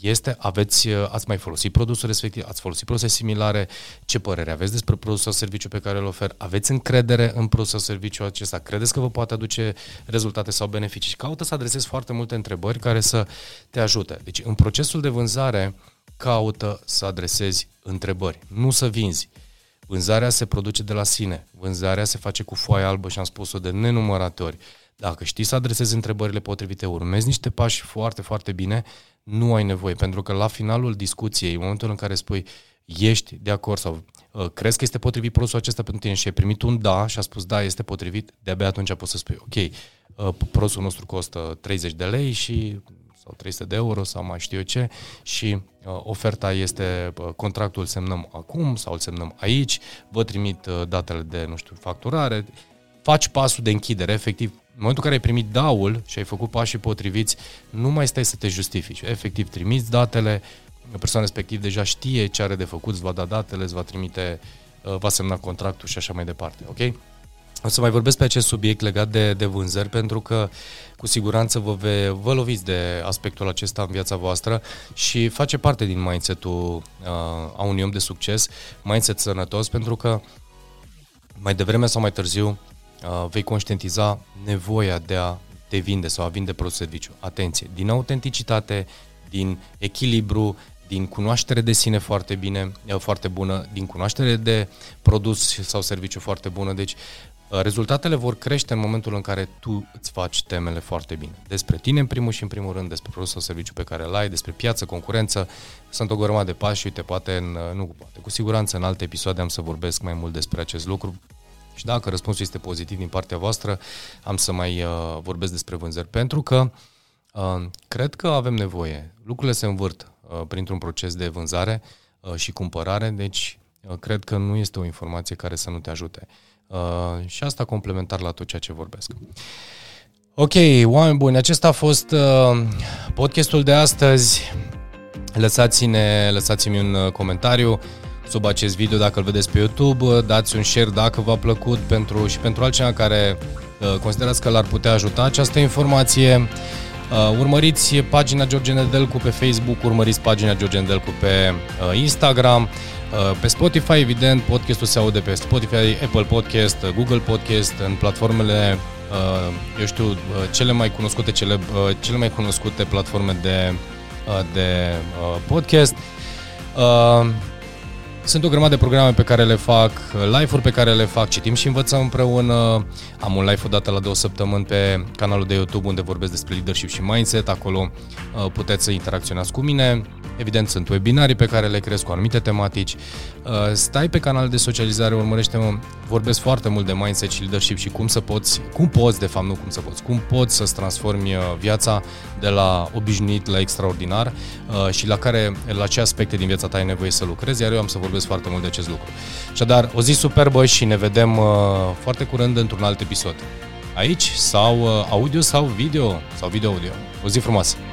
este, 0.00 0.36
aveți, 0.38 0.88
uh, 0.88 1.08
ați 1.10 1.24
mai 1.28 1.36
folosit 1.36 1.72
produsul 1.72 2.08
respectiv, 2.08 2.44
ați 2.48 2.60
folosit 2.60 2.84
produse 2.84 3.08
similare, 3.08 3.68
ce 4.04 4.18
părere 4.18 4.50
aveți 4.50 4.72
despre 4.72 4.94
produsul 4.94 5.24
sau 5.24 5.32
serviciu 5.32 5.68
pe 5.68 5.78
care 5.78 5.98
îl 5.98 6.04
ofer, 6.04 6.34
aveți 6.36 6.70
încredere 6.70 7.32
în 7.34 7.46
produsul 7.46 7.78
sau 7.78 7.94
serviciu 7.94 8.24
acesta, 8.24 8.58
credeți 8.58 8.92
că 8.92 9.00
vă 9.00 9.10
poate 9.10 9.34
aduce 9.34 9.74
rezultate 10.04 10.50
sau 10.50 10.66
beneficii 10.66 11.10
și 11.10 11.16
caută 11.16 11.44
să 11.44 11.54
adresezi 11.54 11.86
foarte 11.86 12.12
multe 12.12 12.34
întrebări 12.34 12.78
care 12.78 13.00
să 13.00 13.26
te 13.70 13.80
ajute. 13.80 14.18
Deci 14.24 14.42
în 14.44 14.54
procesul 14.54 15.00
de 15.00 15.08
vânzare 15.08 15.74
caută 16.16 16.80
să 16.84 17.04
adresezi 17.04 17.68
întrebări, 17.82 18.38
nu 18.48 18.70
să 18.70 18.88
vinzi. 18.88 19.28
Vânzarea 19.86 20.30
se 20.30 20.46
produce 20.46 20.82
de 20.82 20.92
la 20.92 21.04
sine, 21.04 21.46
vânzarea 21.50 22.04
se 22.04 22.18
face 22.18 22.42
cu 22.42 22.54
foaie 22.54 22.84
albă 22.84 23.08
și 23.08 23.18
am 23.18 23.24
spus-o 23.24 23.58
de 23.58 23.70
nenumărate 23.70 24.42
ori. 24.42 24.58
Dacă 24.96 25.24
știi 25.24 25.44
să 25.44 25.54
adresezi 25.54 25.94
întrebările 25.94 26.40
potrivite, 26.40 26.86
urmezi 26.86 27.26
niște 27.26 27.50
pași 27.50 27.80
foarte, 27.80 28.22
foarte 28.22 28.52
bine, 28.52 28.82
nu 29.22 29.54
ai 29.54 29.64
nevoie, 29.64 29.94
pentru 29.94 30.22
că 30.22 30.32
la 30.32 30.46
finalul 30.46 30.94
discuției, 30.94 31.54
în 31.54 31.60
momentul 31.60 31.90
în 31.90 31.96
care 31.96 32.14
spui 32.14 32.46
ești 32.84 33.38
de 33.42 33.50
acord 33.50 33.78
sau 33.78 34.04
uh, 34.30 34.50
crezi 34.50 34.76
că 34.78 34.84
este 34.84 34.98
potrivit 34.98 35.32
produsul 35.32 35.58
acesta 35.58 35.82
pentru 35.82 36.02
tine? 36.02 36.14
Și 36.14 36.26
ai 36.26 36.32
primit 36.32 36.62
un 36.62 36.80
da 36.80 37.06
și 37.06 37.18
a 37.18 37.20
spus 37.20 37.44
da, 37.44 37.62
este 37.62 37.82
potrivit, 37.82 38.32
de-abia 38.42 38.66
atunci 38.66 38.94
poți 38.94 39.10
să 39.10 39.16
spui 39.16 39.36
ok, 39.38 39.54
uh, 39.54 40.34
produsul 40.50 40.82
nostru 40.82 41.06
costă 41.06 41.58
30 41.60 41.92
de 41.92 42.04
lei 42.04 42.32
și 42.32 42.80
sau 43.26 43.34
300 43.36 43.64
de 43.64 43.74
euro 43.74 44.04
sau 44.04 44.24
mai 44.24 44.40
știu 44.40 44.56
eu 44.56 44.62
ce 44.62 44.88
și 45.22 45.46
uh, 45.84 46.00
oferta 46.02 46.52
este, 46.52 47.12
uh, 47.18 47.32
contractul 47.36 47.82
îl 47.82 47.88
semnăm 47.88 48.28
acum 48.32 48.76
sau 48.76 48.92
îl 48.92 48.98
semnăm 48.98 49.34
aici, 49.40 49.78
vă 50.08 50.24
trimit 50.24 50.66
uh, 50.66 50.82
datele 50.88 51.22
de, 51.22 51.44
nu 51.48 51.56
știu, 51.56 51.76
facturare, 51.80 52.46
faci 53.02 53.28
pasul 53.28 53.64
de 53.64 53.70
închidere, 53.70 54.12
efectiv 54.12 54.52
în 54.76 54.82
momentul 54.82 55.04
în 55.04 55.10
care 55.10 55.22
ai 55.22 55.32
primit 55.32 55.52
daul 55.52 56.02
și 56.06 56.18
ai 56.18 56.24
făcut 56.24 56.50
pașii 56.50 56.78
potriviți, 56.78 57.36
nu 57.70 57.90
mai 57.90 58.06
stai 58.06 58.24
să 58.24 58.36
te 58.36 58.48
justifici. 58.48 59.00
Efectiv, 59.00 59.48
trimiți 59.48 59.90
datele, 59.90 60.42
persoana 60.98 61.26
respectiv 61.26 61.60
deja 61.60 61.82
știe 61.82 62.26
ce 62.26 62.42
are 62.42 62.56
de 62.56 62.64
făcut, 62.64 62.92
îți 62.92 63.02
va 63.02 63.12
da 63.12 63.24
datele, 63.24 63.62
îți 63.62 63.74
va 63.74 63.82
trimite, 63.82 64.40
uh, 64.82 64.96
va 64.98 65.08
semna 65.08 65.36
contractul 65.36 65.88
și 65.88 65.98
așa 65.98 66.12
mai 66.12 66.24
departe, 66.24 66.64
ok? 66.68 66.94
O 67.62 67.68
să 67.68 67.80
mai 67.80 67.90
vorbesc 67.90 68.18
pe 68.18 68.24
acest 68.24 68.46
subiect 68.46 68.80
legat 68.80 69.08
de, 69.08 69.32
de 69.32 69.46
vânzări, 69.46 69.88
pentru 69.88 70.20
că 70.20 70.48
cu 70.96 71.06
siguranță 71.06 71.58
vă, 71.58 71.74
ve, 71.74 72.08
vă 72.08 72.34
loviți 72.34 72.64
de 72.64 73.02
aspectul 73.04 73.48
acesta 73.48 73.82
în 73.82 73.88
viața 73.90 74.16
voastră 74.16 74.62
și 74.94 75.28
face 75.28 75.58
parte 75.58 75.84
din 75.84 76.02
mindset-ul 76.02 76.76
uh, 76.76 77.08
a 77.56 77.62
unui 77.62 77.82
om 77.82 77.90
de 77.90 77.98
succes, 77.98 78.48
mindset 78.82 79.18
sănătos, 79.18 79.68
pentru 79.68 79.96
că 79.96 80.20
mai 81.38 81.54
devreme 81.54 81.86
sau 81.86 82.00
mai 82.00 82.12
târziu 82.12 82.48
Uh, 82.48 82.75
vei 83.30 83.42
conștientiza 83.42 84.18
nevoia 84.44 84.98
de 84.98 85.16
a 85.16 85.36
te 85.68 85.78
vinde 85.78 86.08
sau 86.08 86.24
a 86.24 86.28
vinde 86.28 86.52
produs 86.52 86.76
serviciu. 86.76 87.10
Atenție, 87.20 87.70
din 87.74 87.88
autenticitate, 87.90 88.86
din 89.30 89.58
echilibru, 89.78 90.56
din 90.88 91.06
cunoaștere 91.06 91.60
de 91.60 91.72
sine 91.72 91.98
foarte 91.98 92.34
bine, 92.34 92.72
uh, 92.86 92.98
foarte 92.98 93.28
bună, 93.28 93.66
din 93.72 93.86
cunoaștere 93.86 94.36
de 94.36 94.68
produs 95.02 95.60
sau 95.60 95.82
serviciu 95.82 96.20
foarte 96.20 96.48
bună. 96.48 96.72
Deci 96.72 96.94
uh, 97.48 97.60
rezultatele 97.60 98.14
vor 98.14 98.38
crește 98.38 98.72
în 98.72 98.78
momentul 98.78 99.14
în 99.14 99.20
care 99.20 99.48
tu 99.60 99.88
îți 99.92 100.10
faci 100.10 100.42
temele 100.42 100.78
foarte 100.78 101.14
bine. 101.14 101.32
Despre 101.48 101.76
tine 101.76 102.00
în 102.00 102.06
primul 102.06 102.32
și 102.32 102.42
în 102.42 102.48
primul 102.48 102.72
rând, 102.72 102.88
despre 102.88 103.10
produs 103.10 103.30
sau 103.30 103.40
serviciu 103.40 103.72
pe 103.72 103.84
care 103.84 104.04
îl 104.04 104.14
ai, 104.14 104.28
despre 104.28 104.52
piață, 104.52 104.84
concurență. 104.84 105.48
Sunt 105.90 106.10
o 106.10 106.16
grămadă 106.16 106.44
de 106.44 106.52
pași 106.52 106.80
și 106.80 106.86
uite, 106.86 107.02
poate, 107.02 107.36
în, 107.36 107.76
nu 107.76 107.94
poate, 107.98 108.18
cu 108.20 108.30
siguranță 108.30 108.76
în 108.76 108.82
alte 108.82 109.04
episoade 109.04 109.40
am 109.40 109.48
să 109.48 109.60
vorbesc 109.60 110.02
mai 110.02 110.14
mult 110.14 110.32
despre 110.32 110.60
acest 110.60 110.86
lucru. 110.86 111.14
Și 111.76 111.84
dacă 111.84 112.10
răspunsul 112.10 112.42
este 112.44 112.58
pozitiv 112.58 112.98
din 112.98 113.08
partea 113.08 113.38
voastră, 113.38 113.78
am 114.22 114.36
să 114.36 114.52
mai 114.52 114.82
uh, 114.82 115.18
vorbesc 115.22 115.52
despre 115.52 115.76
vânzări, 115.76 116.08
pentru 116.08 116.42
că 116.42 116.70
uh, 117.32 117.66
cred 117.88 118.14
că 118.14 118.26
avem 118.28 118.54
nevoie. 118.54 119.14
Lucrurile 119.24 119.52
se 119.54 119.66
învârt 119.66 120.12
uh, 120.28 120.42
printr-un 120.48 120.78
proces 120.78 121.14
de 121.14 121.28
vânzare 121.28 121.82
uh, 122.20 122.34
și 122.34 122.52
cumpărare, 122.52 123.10
deci 123.10 123.58
cred 124.00 124.24
că 124.24 124.36
nu 124.36 124.56
este 124.56 124.78
o 124.78 124.84
informație 124.84 125.36
care 125.36 125.56
să 125.56 125.70
nu 125.70 125.78
te 125.78 125.90
ajute. 125.90 126.26
Și 127.26 127.44
asta 127.44 127.64
complementar 127.64 128.20
la 128.20 128.30
tot 128.30 128.46
ceea 128.46 128.60
ce 128.60 128.72
vorbesc. 128.72 129.10
Ok, 130.34 130.52
oameni 130.84 131.16
buni, 131.16 131.36
acesta 131.36 131.68
a 131.68 131.72
fost 131.72 132.14
podcastul 133.14 133.62
de 133.62 133.72
astăzi. 133.72 134.40
Lăsați-ne, 135.32 136.30
lăsați-mi 136.32 136.78
un 136.78 137.10
comentariu 137.10 137.78
sub 138.28 138.44
acest 138.44 138.76
video 138.76 138.98
dacă 138.98 139.18
îl 139.18 139.24
vedeți 139.24 139.50
pe 139.50 139.58
YouTube, 139.58 140.20
dați 140.20 140.56
un 140.56 140.62
share 140.62 140.90
dacă 140.90 141.20
v-a 141.20 141.36
plăcut 141.36 141.78
pentru, 141.78 142.26
și 142.26 142.38
pentru 142.38 142.64
altcineva 142.64 142.92
care 142.92 143.38
uh, 143.80 143.98
considerați 144.02 144.40
că 144.40 144.48
l-ar 144.48 144.64
putea 144.64 144.92
ajuta 144.92 145.22
această 145.22 145.58
informație. 145.58 146.48
Uh, 147.10 147.38
urmăriți 147.38 147.96
pagina 147.96 148.46
George 148.46 148.72
Nedelcu 148.72 149.16
pe 149.16 149.30
Facebook, 149.30 149.84
urmăriți 149.84 150.20
pagina 150.20 150.54
George 150.54 150.78
Nedelcu 150.78 151.10
pe 151.20 151.52
uh, 151.90 151.98
Instagram, 151.98 152.62
uh, 152.62 153.36
pe 153.40 153.46
Spotify, 153.46 153.92
evident, 153.92 154.42
podcastul 154.42 154.86
se 154.86 154.98
aude 154.98 155.18
pe 155.18 155.34
Spotify, 155.34 156.04
Apple 156.04 156.22
Podcast, 156.22 156.76
Google 156.94 157.18
Podcast, 157.18 157.72
în 157.86 157.94
platformele, 157.94 158.78
uh, 159.10 159.54
eu 159.80 159.86
știu, 159.86 160.04
uh, 160.04 160.16
cele 160.50 160.72
mai 160.72 160.90
cunoscute, 160.90 161.32
cele, 161.32 161.54
uh, 161.54 161.96
cele 162.00 162.16
mai 162.16 162.30
cunoscute 162.30 162.84
platforme 162.84 163.36
de, 163.42 163.74
uh, 164.28 164.40
de 164.52 164.92
uh, 165.20 165.40
podcast. 165.46 165.94
Uh, 168.26 168.32
sunt 168.32 168.44
o 168.44 168.48
grămadă 168.48 168.74
de 168.74 168.80
programe 168.80 169.12
pe 169.12 169.22
care 169.22 169.44
le 169.44 169.54
fac, 169.54 169.90
live-uri 170.38 170.62
pe 170.62 170.70
care 170.70 170.92
le 170.92 171.04
fac, 171.04 171.28
citim 171.28 171.54
și 171.54 171.66
învățăm 171.66 172.00
împreună. 172.00 172.86
Am 173.20 173.36
un 173.36 173.44
live 173.44 173.62
o 173.64 173.68
dată 173.68 173.90
la 173.90 174.00
două 174.00 174.14
săptămâni 174.14 174.64
pe 174.64 175.04
canalul 175.16 175.46
de 175.46 175.54
YouTube 175.54 175.88
unde 175.88 176.02
vorbesc 176.02 176.30
despre 176.30 176.54
leadership 176.54 176.88
și 176.88 177.02
mindset. 177.02 177.48
Acolo 177.48 177.90
uh, 178.44 178.50
puteți 178.52 178.84
să 178.84 178.90
interacționați 178.90 179.52
cu 179.52 179.60
mine. 179.60 180.02
Evident, 180.36 180.68
sunt 180.68 180.88
webinarii 180.88 181.34
pe 181.34 181.46
care 181.46 181.66
le 181.66 181.78
cresc 181.78 182.04
cu 182.04 182.12
anumite 182.12 182.38
tematici. 182.38 182.94
Uh, 182.94 183.52
stai 183.72 184.08
pe 184.08 184.18
canal 184.18 184.48
de 184.48 184.56
socializare, 184.56 185.14
urmărește-mă, 185.14 185.78
vorbesc 186.08 186.40
foarte 186.40 186.68
mult 186.68 186.86
de 186.86 186.92
mindset 186.92 187.30
și 187.30 187.40
leadership 187.40 187.76
și 187.76 187.88
cum 187.88 188.06
să 188.06 188.20
poți, 188.20 188.60
cum 188.72 188.88
poți, 188.88 189.18
de 189.18 189.26
fapt, 189.26 189.46
nu 189.46 189.54
cum 189.54 189.70
să 189.70 189.80
poți, 189.80 190.02
cum 190.02 190.22
poți 190.28 190.56
să-ți 190.56 190.74
transformi 190.74 191.34
uh, 191.34 191.40
viața 191.58 192.02
de 192.40 192.48
la 192.48 192.90
obișnuit 192.94 193.46
la 193.46 193.58
extraordinar 193.58 194.32
și 194.90 195.06
la 195.06 195.16
care, 195.16 195.56
la 195.66 195.86
ce 195.86 196.00
aspecte 196.00 196.36
din 196.36 196.46
viața 196.46 196.68
ta 196.68 196.76
ai 196.76 196.84
nevoie 196.84 197.10
să 197.10 197.24
lucrezi, 197.24 197.62
iar 197.62 197.72
eu 197.72 197.78
am 197.78 197.86
să 197.86 197.98
vorbesc 197.98 198.16
vorbesc 198.16 198.26
foarte 198.26 198.48
mult 198.48 198.62
de 198.62 198.68
acest 198.68 198.88
lucru. 198.88 199.10
Așadar, 199.52 199.90
o 199.94 200.00
zi 200.00 200.12
superbă 200.12 200.64
și 200.64 200.84
ne 200.84 200.96
vedem 200.96 201.38
uh, 201.38 201.44
foarte 201.98 202.24
curând 202.24 202.56
într-un 202.56 202.82
alt 202.82 203.00
episod. 203.00 203.34
Aici, 203.94 204.30
sau 204.30 204.80
uh, 204.80 205.06
audio, 205.10 205.40
sau 205.40 205.64
video, 205.64 206.20
sau 206.34 206.48
video-audio. 206.48 206.90
O 207.24 207.28
zi 207.28 207.38
frumoasă! 207.38 207.85